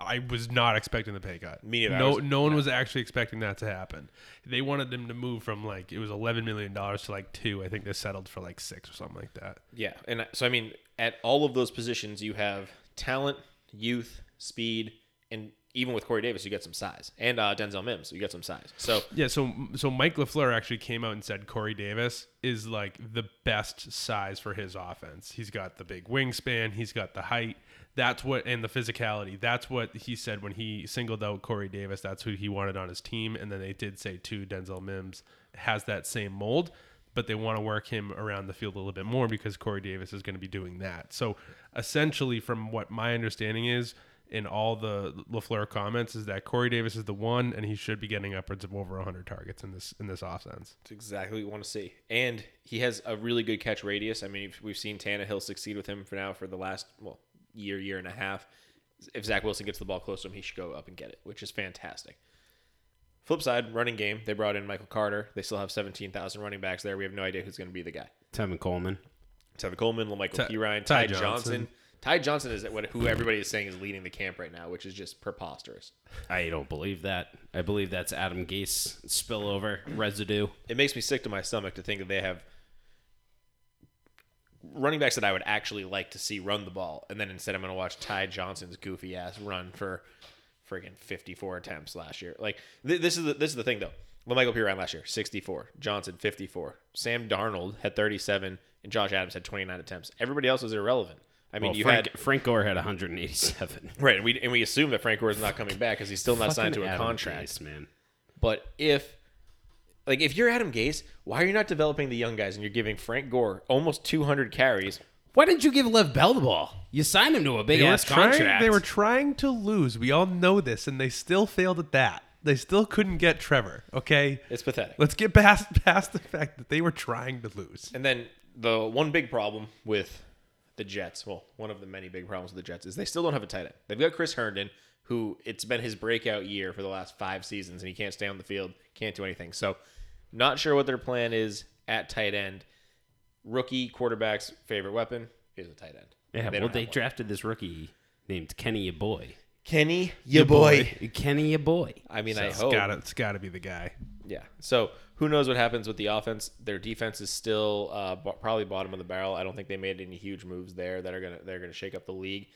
[0.00, 1.64] I was not expecting the pay cut.
[1.64, 1.98] Me neither.
[1.98, 4.10] No, was- no one was actually expecting that to happen.
[4.46, 7.64] They wanted them to move from like it was eleven million dollars to like two.
[7.64, 9.58] I think they settled for like six or something like that.
[9.72, 13.38] Yeah, and so I mean, at all of those positions, you have talent,
[13.72, 14.92] youth, speed,
[15.32, 18.32] and even with Corey Davis, you get some size, and uh, Denzel Mims, you get
[18.32, 18.72] some size.
[18.76, 22.98] So Yeah, so so Mike Lafleur actually came out and said Corey Davis is like
[23.12, 25.32] the best size for his offense.
[25.32, 27.56] He's got the big wingspan, he's got the height.
[27.94, 29.38] That's what and the physicality.
[29.38, 32.00] That's what he said when he singled out Corey Davis.
[32.00, 33.34] That's who he wanted on his team.
[33.34, 36.70] And then they did say too, Denzel Mims has that same mold,
[37.14, 39.80] but they want to work him around the field a little bit more because Corey
[39.80, 41.12] Davis is going to be doing that.
[41.12, 41.36] So
[41.74, 43.94] essentially, from what my understanding is,
[44.30, 48.00] in all the Lafleur comments is that Corey Davis is the one, and he should
[48.00, 50.76] be getting upwards of over 100 targets in this in this offense.
[50.82, 51.94] It's exactly what you want to see.
[52.10, 54.22] And he has a really good catch radius.
[54.22, 57.18] I mean, we've seen Tannehill succeed with him for now for the last, well,
[57.54, 58.46] year, year and a half.
[59.14, 61.10] If Zach Wilson gets the ball close to him, he should go up and get
[61.10, 62.18] it, which is fantastic.
[63.24, 64.22] Flip side, running game.
[64.24, 65.28] They brought in Michael Carter.
[65.34, 66.96] They still have 17,000 running backs there.
[66.96, 68.08] We have no idea who's going to be the guy.
[68.32, 68.98] Tevin Coleman.
[69.58, 71.20] Tevin Coleman, La'Mical Ty- Perine, Ty Ty, Johnson.
[71.20, 71.68] Johnson.
[72.00, 74.86] Ty Johnson is what who everybody is saying is leading the camp right now, which
[74.86, 75.92] is just preposterous.
[76.30, 77.28] I don't believe that.
[77.52, 80.48] I believe that's Adam Gase spillover residue.
[80.68, 82.42] It makes me sick to my stomach to think that they have
[84.74, 87.54] running backs that I would actually like to see run the ball, and then instead
[87.54, 90.02] I'm going to watch Ty Johnson's goofy ass run for
[90.70, 92.36] friggin' 54 attempts last year.
[92.38, 93.92] Like th- this is the, this is the thing though.
[94.24, 99.32] When Michael Perine last year 64, Johnson 54, Sam Darnold had 37, and Josh Adams
[99.32, 100.10] had 29 attempts.
[100.20, 101.18] Everybody else was irrelevant.
[101.52, 103.90] I mean, Well, you Frank, had Frank Gore had 187.
[104.00, 106.20] right, and we and we assume that Frank Gore is not coming back because he's
[106.20, 107.48] still not signed to a Adam contract.
[107.48, 107.86] Gase, man.
[108.40, 109.16] But if
[110.06, 112.70] like if you're Adam Gase, why are you not developing the young guys and you're
[112.70, 115.00] giving Frank Gore almost 200 carries?
[115.34, 116.74] Why didn't you give Lev Bell the ball?
[116.90, 118.30] You signed him to a big They were ass trying.
[118.32, 118.60] contract.
[118.62, 119.98] They were trying to lose.
[119.98, 122.22] We all know this, and they still failed at that.
[122.42, 123.84] They still couldn't get Trevor.
[123.92, 124.96] Okay, It's pathetic.
[124.98, 127.90] let's get past past the fact that they were trying to lose.
[127.94, 130.22] And then the one big problem with
[130.78, 133.22] the Jets, well, one of the many big problems with the Jets is they still
[133.22, 133.74] don't have a tight end.
[133.86, 134.70] They've got Chris Herndon,
[135.02, 138.26] who it's been his breakout year for the last five seasons, and he can't stay
[138.26, 139.52] on the field, can't do anything.
[139.52, 139.76] So,
[140.32, 142.64] not sure what their plan is at tight end.
[143.44, 146.06] Rookie quarterback's favorite weapon is a tight end.
[146.32, 146.92] yeah, They well, they have one.
[146.92, 147.90] drafted this rookie
[148.28, 149.32] named Kenny Yeboah.
[149.64, 151.10] Kenny, ya boy.
[151.12, 151.92] Kenny Ya Boy.
[152.08, 152.72] I mean, I It's hope.
[152.72, 153.92] gotta, it's gotta be the guy.
[154.26, 154.44] Yeah.
[154.60, 156.50] So who knows what happens with the offense?
[156.62, 159.34] Their defense is still uh, probably bottom of the barrel.
[159.34, 161.94] I don't think they made any huge moves there that are gonna they're gonna shake
[161.94, 162.48] up the league.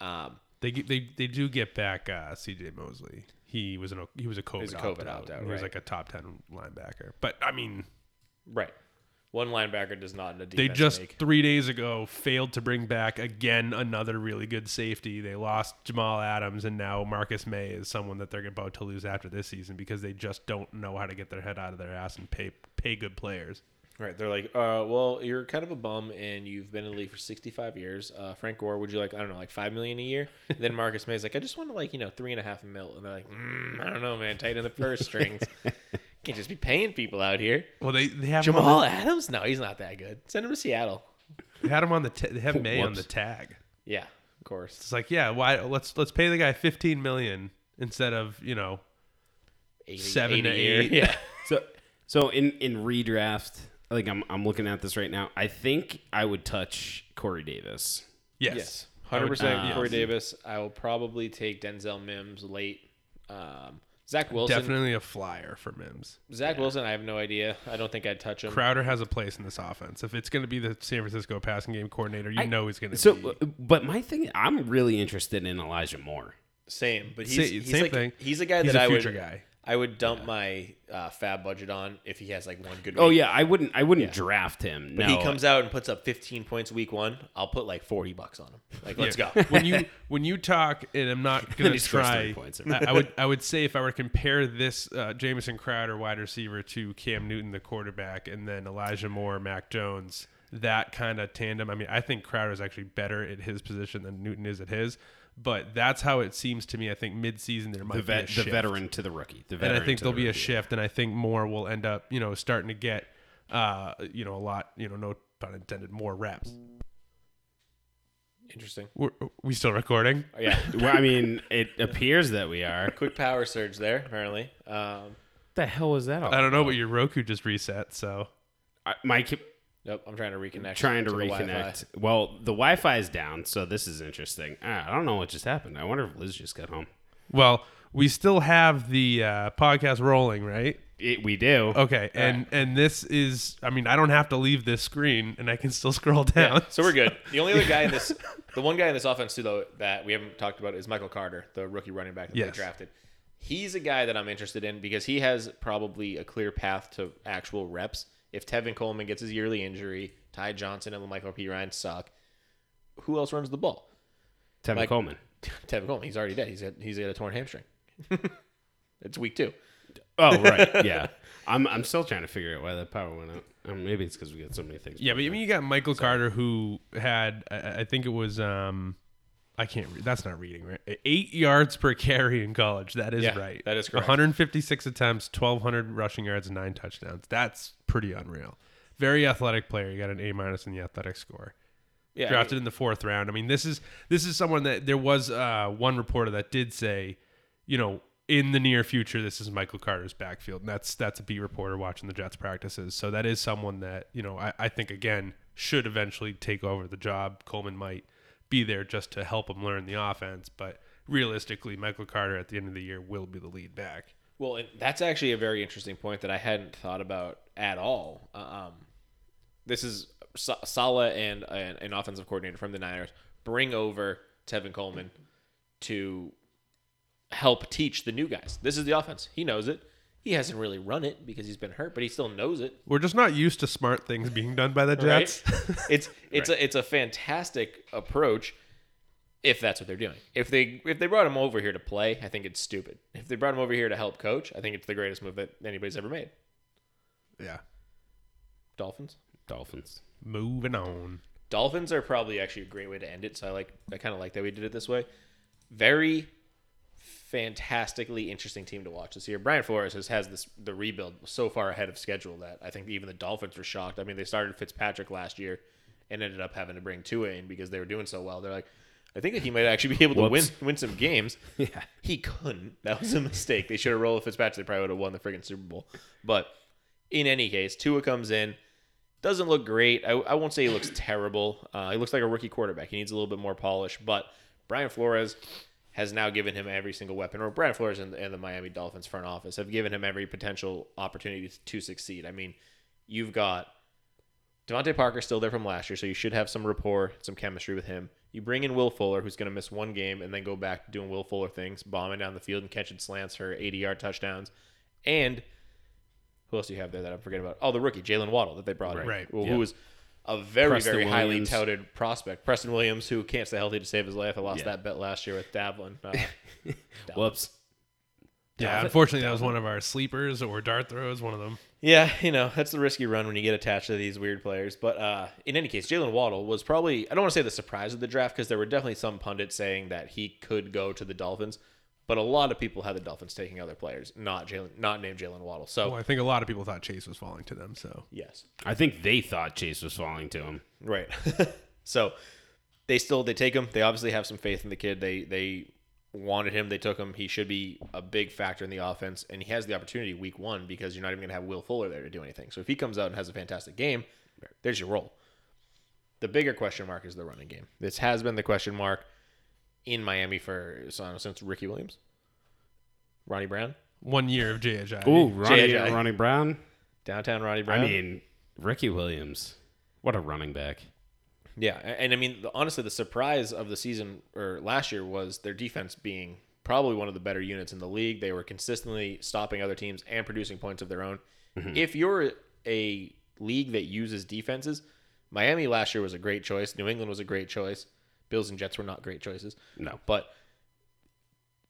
[0.00, 2.70] Um, They they they do get back uh, C.J.
[2.76, 3.26] Mosley.
[3.46, 5.08] He was an he was a COVID, a COVID opt-out.
[5.08, 7.12] opt-out, He was like a top ten linebacker.
[7.20, 7.84] But I mean,
[8.46, 8.72] right.
[9.34, 11.16] One linebacker does not in a defense they just make.
[11.18, 15.20] three days ago failed to bring back again another really good safety.
[15.20, 19.04] They lost Jamal Adams, and now Marcus Maye is someone that they're about to lose
[19.04, 21.80] after this season because they just don't know how to get their head out of
[21.80, 23.62] their ass and pay pay good players.
[23.98, 24.16] Right.
[24.16, 27.10] They're like, uh, well, you're kind of a bum and you've been in the league
[27.10, 28.12] for 65 years.
[28.16, 30.28] Uh, Frank Gore, would you like, I don't know, like five million a year?
[30.60, 32.62] then Marcus Maye's like, I just want to like, you know, three and a half
[32.62, 32.94] mil.
[32.96, 35.42] And they're like, mm, I don't know, man, tighten the purse strings.
[36.24, 37.64] Can't just be paying people out here.
[37.80, 39.30] Well, they they have him Jamal on Adams?
[39.30, 40.20] No, he's not that good.
[40.26, 41.02] Send him to Seattle.
[41.62, 43.06] they had him on the ta- they have Maye on the Whoops.
[43.12, 43.56] tag.
[43.84, 44.76] Yeah, of course.
[44.76, 48.80] It's like yeah, why let's let's pay the guy fifteen million instead of you know
[49.86, 50.82] 80, Seven to 80 a year.
[50.82, 50.92] eight.
[50.92, 51.14] Yeah.
[51.46, 51.62] So,
[52.06, 53.58] so in in redraft,
[53.90, 55.28] like I'm I'm looking at this right now.
[55.36, 58.02] I think I would touch Corey Davis.
[58.38, 58.86] yes, Yes.
[59.12, 60.34] 100% uh, Corey Davis.
[60.42, 62.80] I will probably take Denzel Mims late.
[63.28, 64.58] Um, Zach Wilson.
[64.58, 66.18] definitely a flyer for Mims.
[66.32, 67.56] Zach Wilson, I have no idea.
[67.70, 68.52] I don't think I'd touch him.
[68.52, 70.04] Crowder has a place in this offense.
[70.04, 72.78] If it's going to be the San Francisco passing game coordinator, you I- know he's
[72.78, 73.28] going to So, be.
[73.28, 76.34] uh, but my thing, I'm really interested in Elijah Moore.
[76.68, 78.12] Same, but he's, Sa- he's same like, thing.
[78.18, 79.42] He's a guy He's that a I would future guy.
[79.66, 82.96] I would dump my uh, FAAB budget on if he has like one good.
[82.98, 83.18] Oh week.
[83.18, 84.94] yeah, I wouldn't I wouldn't draft him.
[84.96, 87.18] But no, he comes out and puts up 15 points week one.
[87.34, 88.60] I'll put like 40 bucks on him.
[88.84, 89.30] Like, let's Yeah.
[89.34, 89.42] go.
[89.48, 92.32] when you when you talk, and I'm not Then going he to scores try.
[92.34, 92.60] points.
[92.70, 95.96] I, I would I would say if I were to compare this uh, Jamison Crowder
[95.96, 101.18] wide receiver to Cam Newton the quarterback, and then Elijah Moore, Mac Jones, that kind
[101.20, 101.70] of tandem.
[101.70, 104.68] I mean, I think Crowder is actually better at his position than Newton is at
[104.68, 104.98] his.
[105.36, 106.90] But that's how it seems to me.
[106.90, 109.44] I think midseason there might the be vet, a the veteran to the rookie.
[109.48, 111.84] The and I think there'll the be a shift, and I think Moore will end
[111.84, 113.06] up, you know, starting to get,
[113.50, 116.52] uh, you know, a lot, you know, no pun intended, more reps.
[118.52, 118.86] Interesting.
[118.94, 119.10] We're,
[119.42, 120.24] we still recording?
[120.36, 120.58] Oh, yeah.
[120.74, 122.90] Well, I mean, it appears that we are.
[122.92, 124.52] Quick power surge there, apparently.
[124.66, 125.16] Um,
[125.56, 126.22] the hell was that?
[126.22, 128.28] All I don't know, but your Roku just reset, so
[128.86, 129.22] I, my
[129.84, 130.76] co- Yep, I'm trying to reconnect.
[130.76, 131.44] trying to, the Wi-Fi.
[131.44, 131.84] reconnect.
[131.98, 134.56] Well, the Wi-Fi is down, so this is interesting.
[134.62, 135.78] Ah, I don't know what just happened.
[135.78, 136.86] I wonder if Liz just got home.
[137.30, 140.78] Well, we still have the uh, podcast rolling, right?
[140.98, 141.72] It, we do.
[141.76, 145.50] Okay, and and this is, I mean, I don't have to leave this screen, and
[145.50, 146.60] I can still scroll down.
[146.62, 147.16] Yeah, so we're good.
[147.32, 148.12] The only other guy in this,
[148.54, 151.08] the one guy in this offense too, though, that we haven't talked about is Michael
[151.08, 152.46] Carter, the rookie running back that Yes.
[152.46, 152.88] they drafted.
[153.38, 157.12] He's a guy that I'm interested in because he has probably a clear path to
[157.26, 158.06] actual reps.
[158.34, 161.48] If Tevin Coleman gets his yearly injury, Ty Johnson and Michael P.
[161.48, 162.10] Ryan suck.
[163.02, 163.88] Who else runs the ball?
[164.62, 165.16] Tevin Like- Coleman.
[165.68, 166.04] Tevin Coleman.
[166.06, 166.48] He's already dead.
[166.48, 167.64] He's got he's got a torn hamstring.
[169.02, 169.52] it's week two.
[170.18, 170.84] Oh, right.
[170.84, 171.08] Yeah.
[171.46, 173.44] I'm I'm still trying to figure out why that power went out.
[173.68, 175.00] Um, maybe it's because we got so many things.
[175.00, 178.40] Yeah, but I mean, you got Michael Carter who had, I, I think it was,
[178.40, 178.96] um,
[179.56, 180.04] I can't read.
[180.04, 180.80] That's not reading, right?
[181.04, 182.94] Eight yards per carry in college.
[182.94, 183.62] That is Yeah, right.
[183.64, 184.08] that is correct.
[184.08, 187.24] 156 attempts, 1,200 rushing yards, and nine touchdowns.
[187.28, 188.58] That's pretty unreal.
[188.98, 189.90] Very athletic player.
[189.90, 191.54] You got an A minus in the athletic score.
[192.16, 193.28] Yeah, drafted in the fourth round.
[193.28, 196.72] I mean, this is this is someone that there was uh, one reporter that did
[196.72, 197.18] say,
[197.66, 201.24] you know, in the near future, this is Michael Carter's backfield, and that's that's a
[201.24, 202.94] beat reporter watching the Jets practices.
[202.94, 206.86] So that is someone that you know I, I think again should eventually take over
[206.86, 207.44] the job.
[207.44, 208.04] Coleman might
[208.50, 212.56] be there just to help him learn the offense, but realistically, Michael Carter at the
[212.56, 214.14] end of the year will be the lead back.
[214.38, 218.28] Well, and that's actually a very interesting point that I hadn't thought about at all.
[218.34, 218.72] Um,
[219.66, 223.10] this is Saleh and an, an offensive coordinator from the Niners
[223.44, 225.10] bring over Tevin Coleman
[225.82, 226.32] to
[227.30, 228.58] help teach the new guys.
[228.62, 229.28] This is the offense.
[229.34, 229.82] He knows it.
[230.24, 232.80] He hasn't really run it because he's been hurt, but he still knows it.
[232.86, 235.26] We're just not used to smart things being done by the Right?
[235.26, 235.42] Jets.
[235.90, 238.54] it's it's a it's a fantastic approach
[239.42, 240.16] if that's what they're doing.
[240.34, 242.96] If they if they brought him over here to play, I think it's stupid.
[243.14, 245.34] If they brought him over here to help coach, I think it's the greatest move
[245.36, 246.30] that anybody's ever made.
[247.38, 247.58] yeah.
[248.78, 249.16] Dolphins.
[249.46, 250.00] Dolphins.
[250.24, 251.20] Moving on.
[251.50, 253.36] Dolphins are probably actually a great way to end it.
[253.36, 255.04] So I like I kind of like that we did it this way.
[255.70, 256.26] Very
[257.34, 259.40] fantastically interesting team to watch this year.
[259.40, 262.88] Brian Flores has, has this the rebuild so far ahead of schedule that I think
[262.88, 263.98] even the Dolphins were shocked.
[263.98, 265.58] I mean, they started Fitzpatrick last year
[266.12, 268.40] and ended up having to bring Tua in because they were doing so well.
[268.40, 268.68] They're like,
[269.16, 271.36] I think that he might actually be able to win win some games.
[271.58, 271.82] Yeah.
[272.02, 272.76] He couldn't.
[272.84, 273.66] That was a mistake.
[273.66, 274.64] They should have rolled with Fitzpatrick.
[274.64, 275.88] They probably would have won the friggin' Super Bowl.
[276.22, 276.46] But
[277.10, 278.54] in any case, Tua comes in.
[279.22, 280.04] Doesn't look great.
[280.06, 281.66] I, I won't say he looks terrible.
[281.74, 282.90] Uh, he looks like a rookie quarterback.
[282.90, 283.98] He needs a little bit more polish.
[283.98, 284.26] But
[284.68, 285.34] Brian Flores
[285.94, 289.06] has now given him every single weapon, or Brian Flores and, and the Miami Dolphins
[289.06, 292.26] front office have given him every potential opportunity to succeed.
[292.26, 292.54] I mean,
[293.06, 293.68] you've got
[294.66, 297.76] DeVante Parker still there from last year, so you should have some rapport, some chemistry
[297.76, 298.10] with him.
[298.32, 300.84] You bring in Will Fuller, who's going to miss one game and then go back
[300.86, 304.00] to doing Will Fuller things, bombing down the field and catching slants for 80 yard
[304.00, 304.50] touchdowns.
[305.06, 305.42] And
[306.50, 307.58] who else do you have there that I'm forgetting about?
[307.62, 309.06] Oh, the rookie, Jaylen Waddle, that they brought in.
[309.06, 309.32] Right.
[309.32, 309.52] Well, Yeah.
[309.52, 309.74] Who was
[310.26, 312.44] a very, Preston very highly touted prospect.
[312.44, 314.38] Preston Williams, who can't stay healthy to save his life.
[314.38, 314.64] I lost Yeah.
[314.66, 315.96] that bet last year with Davlin.
[316.02, 316.12] Uh,
[316.66, 317.16] Davlin.
[317.16, 317.50] Whoops.
[318.58, 321.20] Yeah, Dalvin- unfortunately, that was one of our sleepers or dart throws.
[321.20, 321.58] One of them.
[321.80, 324.76] Yeah, you know, that's the risky run when you get attached to these weird players.
[324.76, 327.50] But uh, in any case, Jaylen Waddle was probably, I don't want to say the
[327.50, 330.92] surprise of the draft because there were definitely some pundits saying that he could go
[330.92, 331.58] to the Dolphins.
[332.06, 335.18] But a lot of people had the Dolphins taking other players, not Jaylen, not named
[335.18, 335.66] Jaylen Waddle.
[335.66, 337.74] So, Well, I think a lot of people thought Chase was falling to them.
[337.74, 338.44] So yes.
[338.64, 340.60] I think they thought Chase was falling to him.
[340.82, 341.08] Right.
[341.84, 342.12] so
[342.86, 343.68] they still they take him.
[343.72, 345.00] They obviously have some faith in the kid.
[345.00, 345.70] They they
[346.12, 346.68] wanted him.
[346.68, 347.14] They took him.
[347.14, 350.38] He should be a big factor in the offense, and he has the opportunity week
[350.38, 352.50] one because you're not even going to have Will Fuller there to do anything.
[352.50, 354.04] So if he comes out and has a fantastic game,
[354.62, 355.14] there's your role.
[356.20, 357.66] The bigger question mark is the running game.
[357.80, 359.04] This has been the question mark
[359.86, 361.98] in Miami for so- since Ricky Williams,
[363.26, 365.06] Ronnie Brown, one year of Ajayi.
[365.06, 365.92] Ooh, Ronnie, JJ.
[365.92, 366.58] Ronnie Brown.
[367.04, 367.80] downtown Ronnie Brown.
[367.80, 368.20] I mean,
[368.58, 369.54] Ricky Williams.
[370.02, 370.82] What a running back.
[371.56, 375.38] Yeah, and I mean, the- honestly, the surprise of the season or last year was
[375.38, 378.20] their defense being probably one of the better units in the league.
[378.20, 381.18] They were consistently stopping other teams and producing points of their own.
[381.56, 381.76] Mm-hmm.
[381.76, 382.32] If you're
[382.66, 384.82] a league that uses defenses,
[385.30, 386.76] Miami last year was a great choice.
[386.76, 387.86] New England was a great choice.
[388.28, 389.56] Bills and Jets were not great choices.
[389.78, 390.00] No.
[390.06, 390.28] But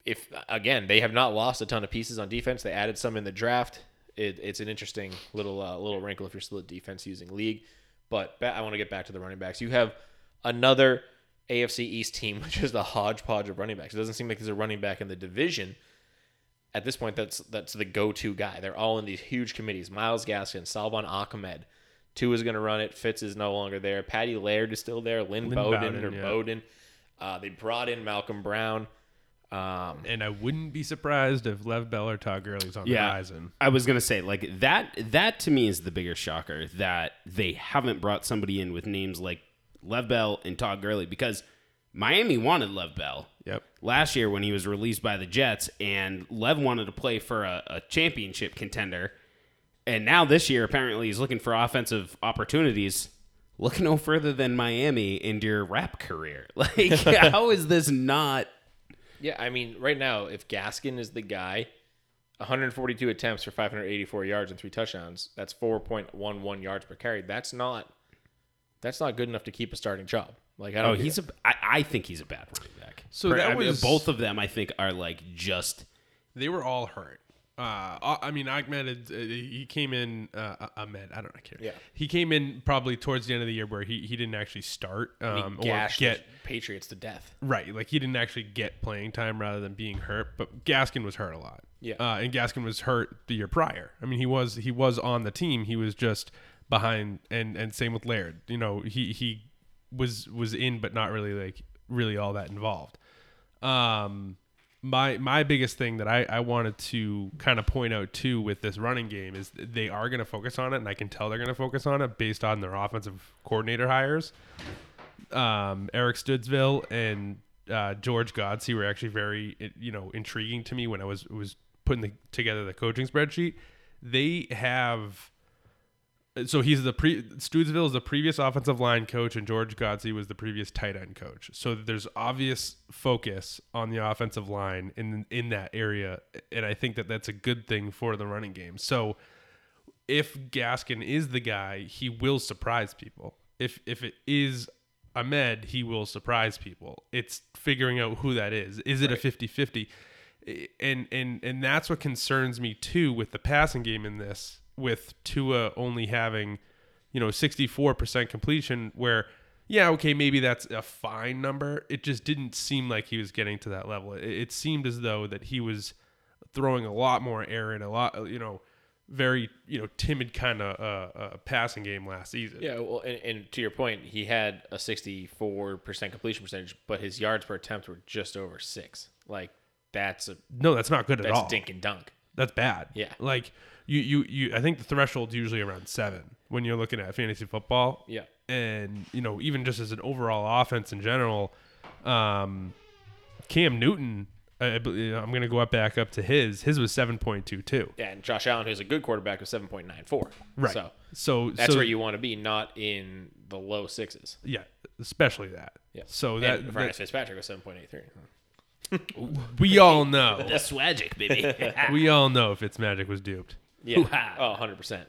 [0.05, 2.63] if again, they have not lost a ton of pieces on defense.
[2.63, 3.81] They added some in the draft.
[4.15, 7.63] It, it's an interesting little uh, little wrinkle if you're still a defense using league.
[8.09, 9.61] But I want to get back to the running backs.
[9.61, 9.93] You have
[10.43, 11.01] another
[11.49, 13.93] AFC East team, which is the hodgepodge of running backs.
[13.93, 15.75] It doesn't seem like there's a running back in the division.
[16.73, 18.59] At this point, that's that's the go-to guy.
[18.59, 19.89] They're all in these huge committees.
[19.89, 21.65] Myles Gaskin, Salvon Ahmed.
[22.15, 22.93] Tua is going to run it.
[22.93, 24.01] Fitz is no longer there.
[24.01, 25.21] Patty Laird is still there.
[25.23, 26.21] Lynn, Lynn Bowden, Bowden, or yeah.
[26.21, 26.63] Bowden.
[27.19, 28.87] Uh, they brought in Malcolm Brown.
[29.51, 33.51] Um, And I wouldn't be surprised if Lev Bell or Todd Gurley's on the horizon.
[33.61, 34.97] I was gonna say like that.
[35.11, 39.19] That to me is the bigger shocker that they haven't brought somebody in with names
[39.21, 39.39] like
[39.83, 41.43] Lev Bell and Todd Gurley because
[41.93, 43.27] Miami wanted Lev Bell.
[43.45, 43.63] Yep.
[43.81, 47.45] Last year when he was released by the Jets, and Lev wanted to play for
[47.45, 49.11] a, a championship contender,
[49.87, 53.09] and now this year apparently he's looking for offensive opportunities.
[53.57, 56.47] Look no further than Miami into your rap career.
[56.55, 56.75] Like,
[57.05, 58.47] how is this not?
[59.21, 61.67] yeah, I mean, right now, if Gaskin is the guy,
[62.37, 67.21] 142 attempts for 584 yards and three touchdowns, that's 4.11 yards per carry.
[67.21, 67.89] That's not
[68.81, 70.33] that's not good enough to keep a starting job.
[70.57, 70.91] Like I don't.
[70.91, 71.23] Oh, he's a.
[71.43, 73.03] I, I think he's a bad running back.
[73.09, 74.37] So Per- that I mean, was- both of them.
[74.37, 75.85] I think are like just.
[76.35, 77.19] They were all hurt.
[77.57, 80.27] Uh, I mean, Ahmed, uh, he came in.
[80.33, 81.31] Uh, Ahmed, I don't.
[81.35, 81.61] I can't.
[81.61, 81.71] Yeah.
[81.93, 84.63] He came in probably towards the end of the year where he, he didn't actually
[84.63, 87.33] start um, or get Patriots to death.
[87.41, 87.73] right.
[87.73, 90.37] Like he didn't actually get playing time rather than being hurt.
[90.37, 91.63] But Gaskin was hurt a lot.
[91.79, 91.95] Yeah.
[91.99, 93.91] Uh, and Gaskin was hurt the year prior.
[94.01, 95.63] I mean, he was he was on the team.
[95.63, 96.31] He was just
[96.69, 98.41] behind, and and same with Laird.
[98.47, 99.43] You know, he he
[99.95, 102.97] was was in, but not really like really all that involved.
[103.61, 104.37] Um,
[104.85, 108.61] my my biggest thing that I, I wanted to kind of point out too with
[108.61, 111.27] this running game is they are going to focus on it, and I can tell
[111.27, 114.31] they're going to focus on it based on their offensive coordinator hires.
[115.31, 120.85] Um, Eric Studesville and uh, George Godsey were actually very you know intriguing to me
[120.85, 123.55] when I was was putting the, together the coaching spreadsheet.
[124.03, 125.31] They have
[126.45, 130.27] so he's the pre Studesville is the previous offensive line coach, and George Godsey was
[130.27, 131.49] the previous tight end coach.
[131.53, 136.19] So there's obvious focus on the offensive line in in that area,
[136.51, 138.77] and I think that that's a good thing for the running game.
[138.77, 139.15] So
[140.07, 143.35] if Gaskin is the guy, he will surprise people.
[143.57, 144.69] If if it is
[145.15, 147.03] Ahmed, he will surprise people.
[147.13, 148.79] It's figuring out who that is.
[148.79, 149.87] Is it a 50-50?
[150.81, 155.13] And and and that's what concerns me too with the passing game in this with
[155.23, 156.59] Tua only having,
[157.11, 159.25] you know, 64% completion where
[159.67, 161.85] yeah, okay, maybe that's a fine number.
[161.89, 164.13] It just didn't seem like he was getting to that level.
[164.13, 165.95] It, it seemed as though that he was
[166.53, 168.61] throwing a lot more air in a lot, you know,
[169.07, 172.59] very you know timid kind of uh, uh, passing game last season.
[172.61, 177.19] Yeah, well, and, and to your point, he had a 64% completion percentage, but his
[177.19, 179.09] yards per attempt were just over six.
[179.27, 179.51] Like
[179.91, 181.47] that's a No, that's not good at that's all.
[181.47, 182.13] dink and dunk.
[182.35, 182.89] That's bad.
[182.93, 183.13] Yeah.
[183.19, 183.51] Like
[183.85, 184.55] you, you, you.
[184.55, 188.03] I think the threshold's usually around seven when you're looking at fantasy football.
[188.07, 188.21] Yeah.
[188.47, 191.53] And you know, even just as an overall offense in general,
[192.03, 192.73] um,
[193.47, 194.27] Cam Newton.
[194.61, 196.61] I, I'm going to go up back up to his.
[196.61, 197.91] His was seven point two two.
[197.97, 200.29] Yeah, and Josh Allen, who's a good quarterback, was 7.94.
[200.55, 200.71] Right.
[200.71, 204.37] So So that's so, where you want to be, not in the low sixes.
[204.45, 204.63] Yeah,
[204.97, 205.73] especially that.
[205.91, 206.03] Yeah.
[206.05, 207.99] So and that, Ryan that Fitzpatrick was 7.83.
[209.59, 210.37] we all know.
[210.47, 211.53] The swagic, baby.
[211.91, 213.57] we all know Fitzmagic was duped.
[213.85, 213.97] Yeah.
[213.97, 214.35] Hoo-ha.
[214.39, 215.05] Oh, 100%.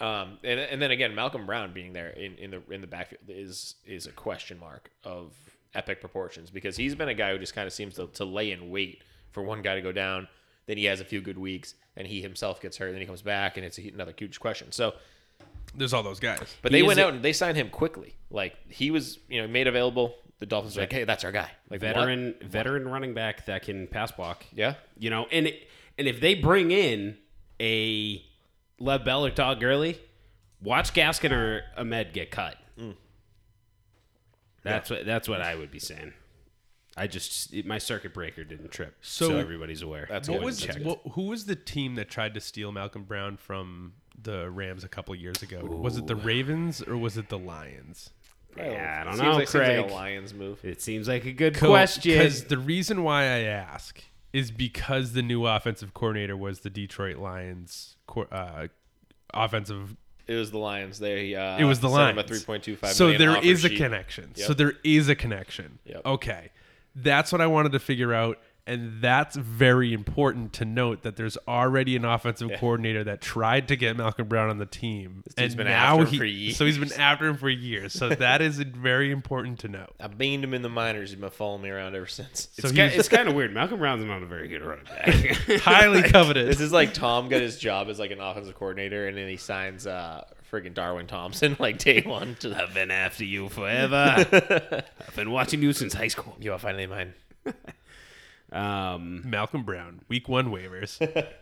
[0.00, 3.22] Um, and, and then again, Malcolm Brown being there in, in the in the backfield
[3.28, 5.32] is is a question mark of
[5.74, 8.52] epic proportions because he's been a guy who just kind of seems to, to lay
[8.52, 9.02] in wait
[9.32, 10.28] for one guy to go down.
[10.66, 12.92] Then he has a few good weeks, and he himself gets hurt.
[12.92, 14.70] Then he comes back, and it's a, another huge question.
[14.70, 14.94] So,
[15.74, 16.56] There's all those guys.
[16.62, 18.14] but they went a- out and they signed him quickly.
[18.30, 20.14] Like he was, you know, made available.
[20.38, 21.50] The Dolphins were like, hey, that's our guy.
[21.70, 21.94] Like what?
[21.94, 24.44] veteran, veteran running back that can pass block.
[24.52, 24.74] Yeah.
[24.96, 25.68] You know, and it,
[25.98, 27.16] and if they bring in
[27.60, 28.24] a
[28.78, 29.98] Lev Bell or Todd Gurley,
[30.62, 32.56] watch Gaskin or Ahmed get cut.
[34.62, 36.12] That's what that's what I would be saying.
[36.96, 40.06] I just it- my circuit breaker didn't trip, so, So- everybody's aware.
[40.08, 43.36] That's What was That's what, who was the team that tried to steal Malcolm Brown
[43.36, 45.60] from the Rams a couple years ago?
[45.64, 48.10] Was it the Ravens or was it the Lions?
[48.56, 50.64] yeah, I don't Seems know, like, seems like a Lions move.
[50.64, 52.12] it seems like a good question.
[52.12, 54.02] Because the reason why I ask
[54.32, 57.96] is because the new offensive coordinator was the Detroit Lions
[58.30, 58.66] uh,
[59.32, 59.96] offensive.
[60.26, 60.98] It was the Lions.
[60.98, 62.18] They uh, It was the Lions.
[62.18, 62.92] a three point two five.
[62.92, 64.34] So there is a connection.
[64.34, 65.78] So there is a connection.
[65.86, 66.02] Yep.
[66.04, 66.50] Okay,
[66.94, 68.38] that's what I wanted to figure out,
[68.68, 73.76] and that's very important to note that there's already an offensive coordinator that tried to
[73.76, 76.56] get Malcolm Brown on the team, dude's and been now after him he, for years.
[76.56, 77.92] so he's been after him for years.
[77.92, 79.86] So that is very important to know.
[79.98, 81.10] I beamed him in the minors.
[81.10, 82.48] He's been following me around ever since.
[82.56, 83.52] it's, so ki- he's- it's kind of weird.
[83.52, 85.14] Malcolm Brown's not a very good running back.
[85.60, 86.46] Highly coveted.
[86.48, 89.36] This is like Tom got his job as like an offensive coordinator, and then he
[89.36, 92.34] signs uh friggin' Darwin Thompson like day one.
[92.40, 94.14] To I've been after you forever.
[95.08, 96.36] I've been watching you since high school.
[96.40, 97.14] you are finally mine.
[98.52, 100.98] Um, Malcolm Brown, week one waivers.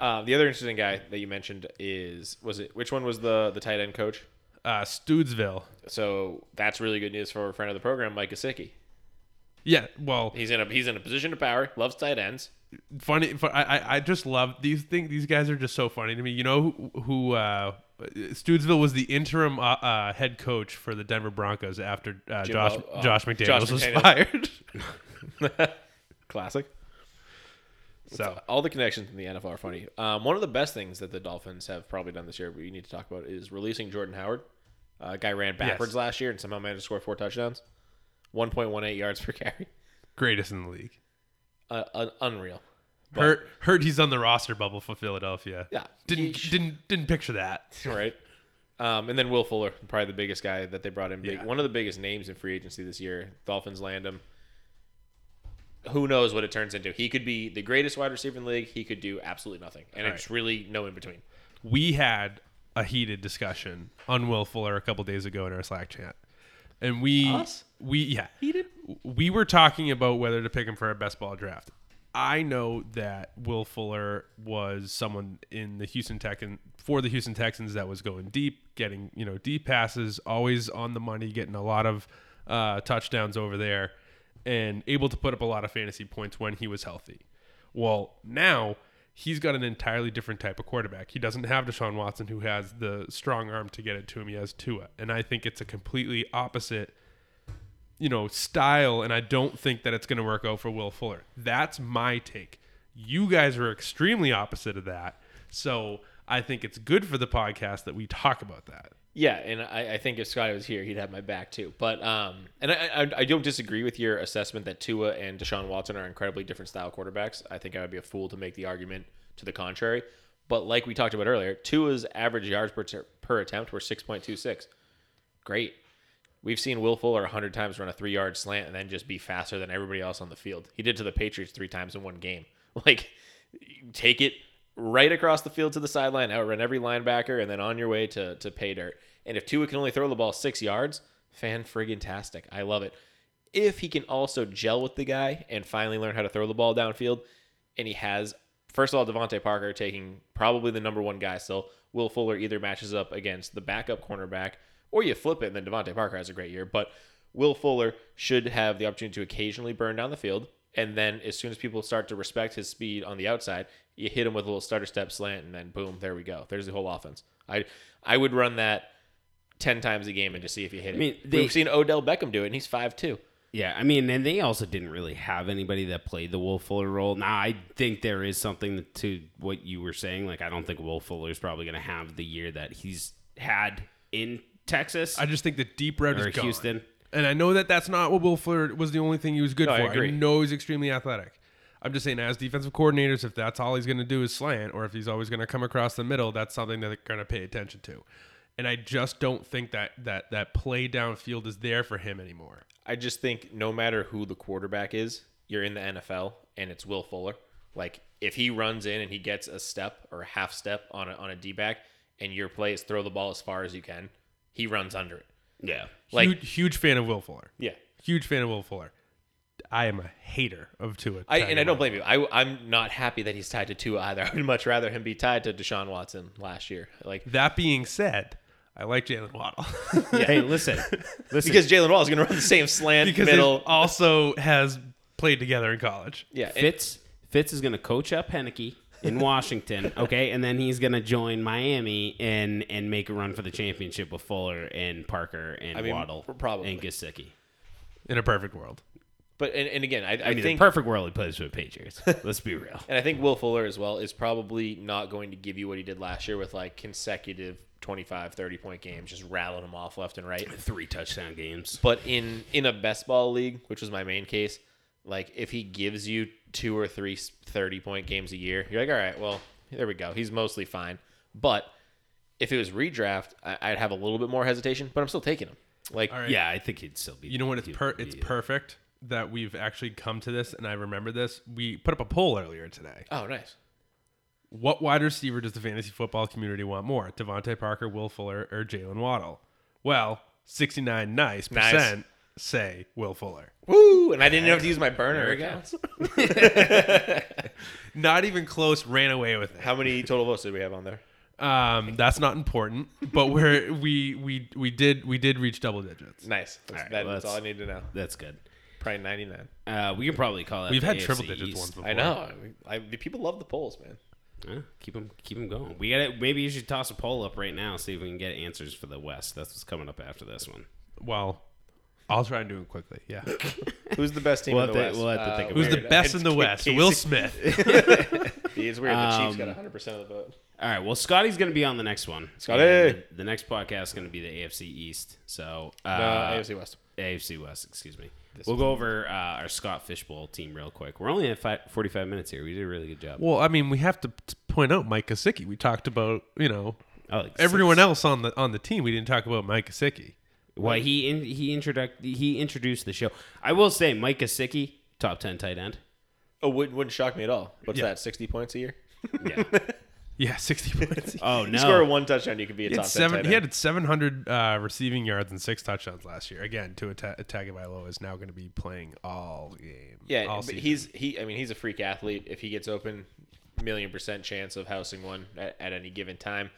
[0.00, 3.50] Uh, the other interesting guy that you mentioned is was it which one was the
[3.52, 4.24] the tight end coach?
[4.64, 5.62] Uh, Studesville.
[5.86, 8.70] So that's really good news for a friend of the program, Mike Gesicki.
[9.64, 11.70] Yeah, well, He's in a he's in a position of power.
[11.76, 12.50] Loves tight ends.
[12.98, 13.34] funny.
[13.42, 15.08] I, I I just love these things.
[15.10, 16.30] These guys are just so funny to me.
[16.30, 17.00] You know who?
[17.02, 22.22] who uh, Studesville was the interim uh, uh, head coach for the Denver Broncos after
[22.30, 24.48] uh, Josh Bob- oh, Josh McDaniels Josh was McDaniels.
[25.40, 25.70] fired.
[26.28, 26.66] Classic.
[28.10, 29.88] so All the connections in the NFL are funny.
[29.98, 32.70] Um, one of the best things that the Dolphins have probably done this year, we
[32.70, 34.42] need to talk about, is releasing Jordan Howard.
[35.00, 35.96] Uh, guy ran backwards Yes.
[35.96, 37.62] last year and somehow managed to score four touchdowns,
[38.32, 39.66] one point one eight yards per carry.
[40.16, 40.98] greatest in the league.
[41.70, 42.62] Uh, un- unreal.
[43.12, 45.68] But- Heard heard he's on the roster bubble for Philadelphia.
[45.70, 47.76] Yeah, Didn't didn't didn't picture that.
[47.86, 48.14] right?
[48.78, 51.22] Um, and then Will Fuller, probably the biggest guy that they brought in.
[51.22, 51.44] Big, Yeah.
[51.44, 53.32] One of the biggest names in free agency this year.
[53.46, 54.20] Dolphins land him.
[55.90, 56.92] Who knows what it turns into?
[56.92, 58.68] He could be the greatest wide receiver in the league.
[58.68, 61.22] He could do absolutely nothing, and it's really no in between.
[61.62, 62.40] we had
[62.74, 66.16] a heated discussion on Will Fuller a couple days ago in our Slack chat,
[66.80, 67.64] and we Us?
[67.80, 68.66] we yeah heated.
[69.02, 71.70] We were talking about whether to pick him for our best ball draft.
[72.14, 77.74] I know that Will Fuller was someone in the Houston Texans for the Houston Texans
[77.74, 81.62] that was going deep, getting you know deep passes, always on the money, getting a
[81.62, 82.06] lot of
[82.46, 83.92] uh, touchdowns over there,
[84.46, 87.20] and able to put up a lot of fantasy points when he was healthy.
[87.74, 88.76] Well, now
[89.12, 91.10] he's got an entirely different type of quarterback.
[91.10, 94.28] He doesn't have Deshaun Watson, who has the strong arm to get it to him.
[94.28, 96.94] He has Tua, and I think it's a completely opposite,
[97.98, 99.02] you know, style.
[99.02, 101.24] And I don't think that it's going to work out for Will Fuller.
[101.36, 102.60] That's my take.
[102.94, 105.20] You guys are extremely opposite of that,
[105.50, 108.92] so I think it's good for the podcast that we talk about that.
[109.18, 111.72] Yeah, and I, I think if Scotty was here, he'd have my back too.
[111.78, 115.68] But um, and I, I I don't disagree with your assessment that Tua and Deshaun
[115.68, 117.42] Watson are incredibly different style quarterbacks.
[117.50, 119.06] I think I would be a fool to make the argument
[119.38, 120.02] to the contrary.
[120.48, 122.84] But like we talked about earlier, Tua's average yards per,
[123.22, 124.68] per attempt were six point two six.
[125.44, 125.72] Great.
[126.42, 129.16] We've seen Will Fuller hundred times run a three yard slant and then just be
[129.16, 130.68] faster than everybody else on the field.
[130.74, 132.44] He did to the Patriots three times in one game.
[132.84, 133.08] Like,
[133.94, 134.34] take it
[134.76, 138.06] right across the field to the sideline, outrun every linebacker, and then on your way
[138.08, 138.94] to to pay dirt.
[139.24, 141.00] And if Tua can only throw the ball six yards,
[141.32, 142.46] fan friggin' tastic.
[142.52, 142.94] I love it.
[143.52, 146.54] If he can also gel with the guy and finally learn how to throw the
[146.54, 147.20] ball downfield,
[147.76, 148.34] and he has
[148.72, 151.66] first of all DeVante Parker taking probably the number one guy still.
[151.92, 154.52] Will Fuller either matches up against the backup cornerback,
[154.90, 156.66] or you flip it and then DeVante Parker has a great year.
[156.66, 156.88] But
[157.32, 160.48] Will Fuller should have the opportunity to occasionally burn down the field.
[160.76, 163.66] And then as soon as people start to respect his speed on the outside,
[163.96, 166.44] you hit him with a little starter step slant, and then boom, there we go.
[166.48, 167.22] There's the whole offense.
[167.48, 167.64] I
[168.04, 168.90] I would run that
[169.58, 170.98] ten times a game and just see if you hit it.
[170.98, 173.18] mean, they- We've seen Odell Beckham do it, and he's five two.
[173.52, 176.90] Yeah, I mean, and they also didn't really have anybody that played the Will Fuller
[176.90, 177.14] role.
[177.14, 180.26] Now, I think there is something to what you were saying.
[180.26, 183.14] Like, I don't think Will Fuller is probably going to have the year that he's
[183.38, 186.44] had in Texas I just think the deep red or is gone.
[187.12, 189.54] And I know that that's not what Will Fuller was the only thing he was
[189.54, 189.90] good No, I for.
[189.92, 190.10] agree.
[190.10, 191.40] know he's extremely athletic.
[191.82, 194.74] I'm just saying, as defensive coordinators, if that's all he's going to do is slant,
[194.74, 197.18] or if he's always going to come across the middle, that's something that they're going
[197.18, 198.02] to pay attention to.
[198.58, 202.62] And I just don't think that that that play downfield is there for him anymore.
[202.86, 206.86] I just think no matter who the quarterback is, you're in the NFL and it's
[206.86, 207.34] Will Fuller.
[207.74, 211.08] Like if he runs in and he gets a step or a half step on
[211.10, 211.76] a on a D back,
[212.18, 214.08] and your play is throw the ball as far as you can,
[214.52, 215.26] he runs under it.
[215.62, 215.86] Yeah.
[216.12, 217.50] Like huge, huge fan of Will Fuller.
[217.58, 218.92] yeah, Huge fan of Will Fuller.
[219.72, 221.24] I am a hater of Tua.
[221.28, 222.02] I and I don't blame you.
[222.02, 224.22] I I'm not happy that he's tied to Tua either.
[224.32, 226.88] I would much rather him be tied to Deshaun Watson last year.
[227.04, 228.38] Like That being said,
[228.76, 229.64] I like Jaylen Waddle
[230.12, 230.78] Hey, listen.
[231.32, 231.50] Listen.
[231.50, 233.58] because Jaylen Waddle is going to run the same slant because middle.
[233.60, 234.78] he also has
[235.16, 236.26] played together in college.
[236.32, 236.98] Yeah, and- Fitz
[237.30, 238.76] Fitz is going to coach up Heinicke
[239.06, 243.34] in Washington, okay, and then he's going to join Miami and and make a run
[243.34, 246.72] for the championship with Fuller and Parker and I mean, Waddle probably.
[246.72, 247.28] and Gesicki.
[248.08, 248.82] In a perfect world.
[249.38, 251.44] but and, and again, I, I, I mean, think the perfect world he plays for
[251.44, 252.00] the Patriots.
[252.24, 252.80] Let's be real.
[252.88, 255.78] And I think Will Fuller as well is probably not going to give you what
[255.78, 259.98] he did last year with like consecutive 25, 30 point games, just rattling them off
[259.98, 260.50] left and right.
[260.52, 261.78] Three touchdown games.
[261.82, 264.58] But in in a best ball league, which was my main case,
[265.06, 268.90] like if he gives you two or three 30 point games a year, you're like,
[268.90, 269.40] all right, well,
[269.70, 270.12] there we go.
[270.12, 270.98] He's mostly fine.
[271.34, 271.64] But
[272.40, 275.20] if it was redraft, I, I'd have a little bit more hesitation, but I'm still
[275.20, 275.56] taking him.
[275.92, 276.30] Like, All right.
[276.30, 277.28] Yeah, I think he'd still be.
[277.28, 277.58] You know what?
[277.58, 281.40] It's per- be- it's perfect that we've actually come to this, and I remember this.
[281.54, 283.04] We put up a poll earlier today.
[283.12, 283.54] oh, nice.
[284.48, 287.10] What wide receiver does the fantasy football community want more?
[287.16, 289.40] DeVante Parker, Will Fuller, or Jaylen Waddle?
[289.82, 291.72] Well, sixty nine nice Nice.
[291.72, 293.52] percent say Will Fuller.
[293.66, 294.12] Woo!
[294.12, 295.46] And I didn't have to use my burner There we go.
[295.46, 295.74] accounts.
[297.94, 298.86] Not even close.
[298.86, 299.60] Ran away with it.
[299.60, 301.00] How many total votes did we have on there?
[301.38, 306.26] Um, that's not important, but we're we we we did we did reach double digits.
[306.26, 306.58] Nice.
[306.66, 307.82] That's, All right, that- well, that's all I need to know.
[307.94, 308.36] That's good.
[308.80, 309.48] Probably 99.
[309.66, 310.70] Uh, we can probably call that.
[310.70, 311.58] We've the had AFC triple digits East.
[311.58, 311.88] ones before.
[311.90, 312.28] I know.
[312.66, 313.96] I, the people love the polls, man.
[314.46, 315.74] Yeah, keep them, keep them going.
[315.78, 318.08] We got to Maybe you should toss a poll up right now, see if we
[318.08, 319.34] can get answers for the West.
[319.34, 320.66] That's what's coming up after this one.
[321.00, 321.42] Well,
[322.08, 323.00] I'll try and do it quickly.
[323.08, 323.20] Yeah.
[323.96, 324.96] Who's the best team We'll in the to- West?
[324.98, 325.88] we'll have to think Who's the weird.
[325.88, 326.64] best in the It's West?
[326.64, 326.76] Casey.
[326.76, 328.32] Will Smith.
[328.58, 328.96] It's weird.
[328.96, 330.34] The Chiefs got Um, 100 percent of the vote.
[330.60, 330.78] All right.
[330.78, 332.30] Well, Scotty's going to be on the next one.
[332.38, 332.62] Scotty!
[332.62, 335.18] And The, the next podcast is going to be the AFC East.
[335.26, 336.76] So uh, Uh, AFC West.
[336.96, 337.66] AFC West.
[337.66, 338.08] Excuse me.
[338.46, 340.98] we'll go over uh, our Scott Fish Bowl team real quick.
[341.00, 342.42] We're only at fi 45 minutes here.
[342.44, 343.18] We did a really good job.
[343.20, 345.44] well, I mean, we have to t- point out Mike Gesicki.
[345.46, 346.76] We talked about you know
[347.10, 347.82] Oh, like everyone six.
[347.82, 348.82] else on the on the team.
[348.84, 350.14] We didn't talk about Mike Gesicki.
[350.56, 353.10] Why he in, he introduced he introduced the show.
[353.42, 355.78] I will say, Mike Gesicki, top 10 tight end.
[356.42, 357.56] Oh, wouldn't, wouldn't shock me at all.
[357.64, 357.86] What's Yeah.
[357.86, 357.98] that?
[357.98, 358.74] 60 points a year?
[359.24, 359.42] Yeah.
[360.18, 361.14] Yeah, sixty points.
[361.22, 361.84] Oh You score no.
[361.84, 363.16] one touchdown, you could be a He top had 10 seven.
[363.18, 363.44] tight He end.
[363.44, 366.42] had seven hundred uh, receiving yards and six touchdowns last year.
[366.42, 369.98] Again, Tua Tagovailoa is now going to be playing all game.
[370.06, 370.60] Yeah, all but season.
[370.62, 371.20] he's he.
[371.20, 372.28] I mean, he's a freak athlete.
[372.30, 373.04] If he gets open,
[373.62, 376.48] million percent chance of housing one at, at any given time.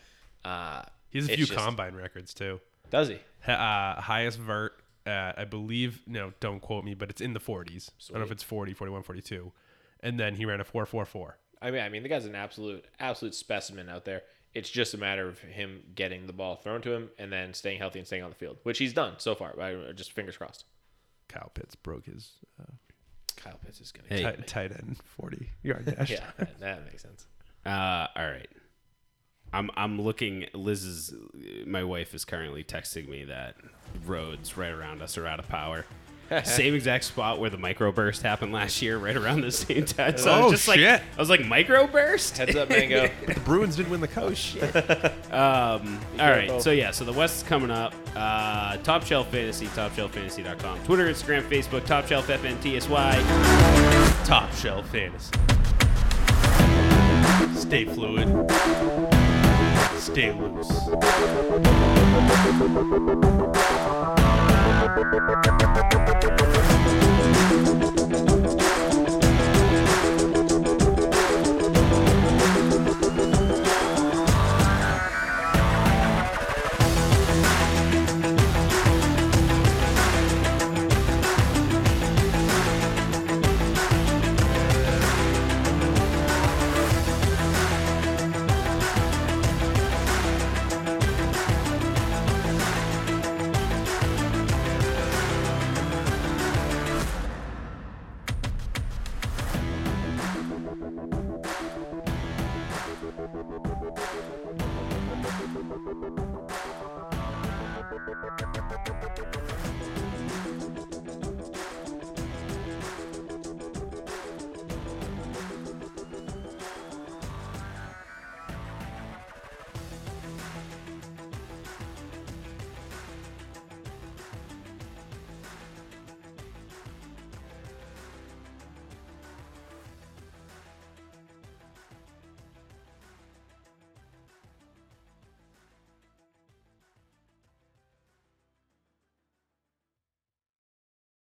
[0.44, 2.60] Uh, he has a it's few just- combine records too.
[2.90, 3.18] Does he?
[3.46, 3.52] Ha-
[3.96, 6.02] Uh, highest vert, uh, I believe.
[6.06, 7.90] No, don't quote me, but it's in the forties.
[8.08, 9.52] I don't know if it's 40, 41, 42.
[10.00, 11.38] And then he ran a four four four.
[11.60, 14.22] I mean, I mean, the guy's an absolute absolute specimen out there.
[14.54, 17.78] It's just a matter of him getting the ball thrown to him and then staying
[17.78, 19.60] healthy and staying on the field, which he's done so far.
[19.60, 20.64] I, just fingers crossed.
[21.28, 22.30] Kyle Pitts broke his
[22.60, 22.64] uh,
[23.36, 24.08] Kyle Pitts is gonna.
[24.08, 24.22] Hey.
[24.22, 26.10] tight, tight end forty yard dash.
[26.12, 27.26] Yeah, that, that makes sense.
[27.66, 28.48] Uh, all right.
[29.52, 30.46] I'm I'm looking.
[30.54, 31.14] Liz's
[31.66, 33.54] my wife is currently texting me that
[34.06, 35.84] roads right around us are out of power.
[36.44, 40.18] same exact spot where the microburst happened last year, right around the same time.
[40.18, 41.00] So I Oh, was just like, shit.
[41.00, 42.36] I was like, microburst.
[42.36, 43.08] Heads up, Mango.
[43.26, 44.34] But the Bruins didn't win the cup.
[45.32, 47.94] Um, all right, so yeah, so the West is coming up.
[48.14, 54.26] Uh, Top Shelf Fantasy, TopShelfFantasy.com, Twitter, Instagram, Facebook, Top Shelf FNTSY.
[54.26, 55.32] Top shelf fantasy.
[57.58, 58.28] Stay fluid.
[60.08, 60.88] Stay loose.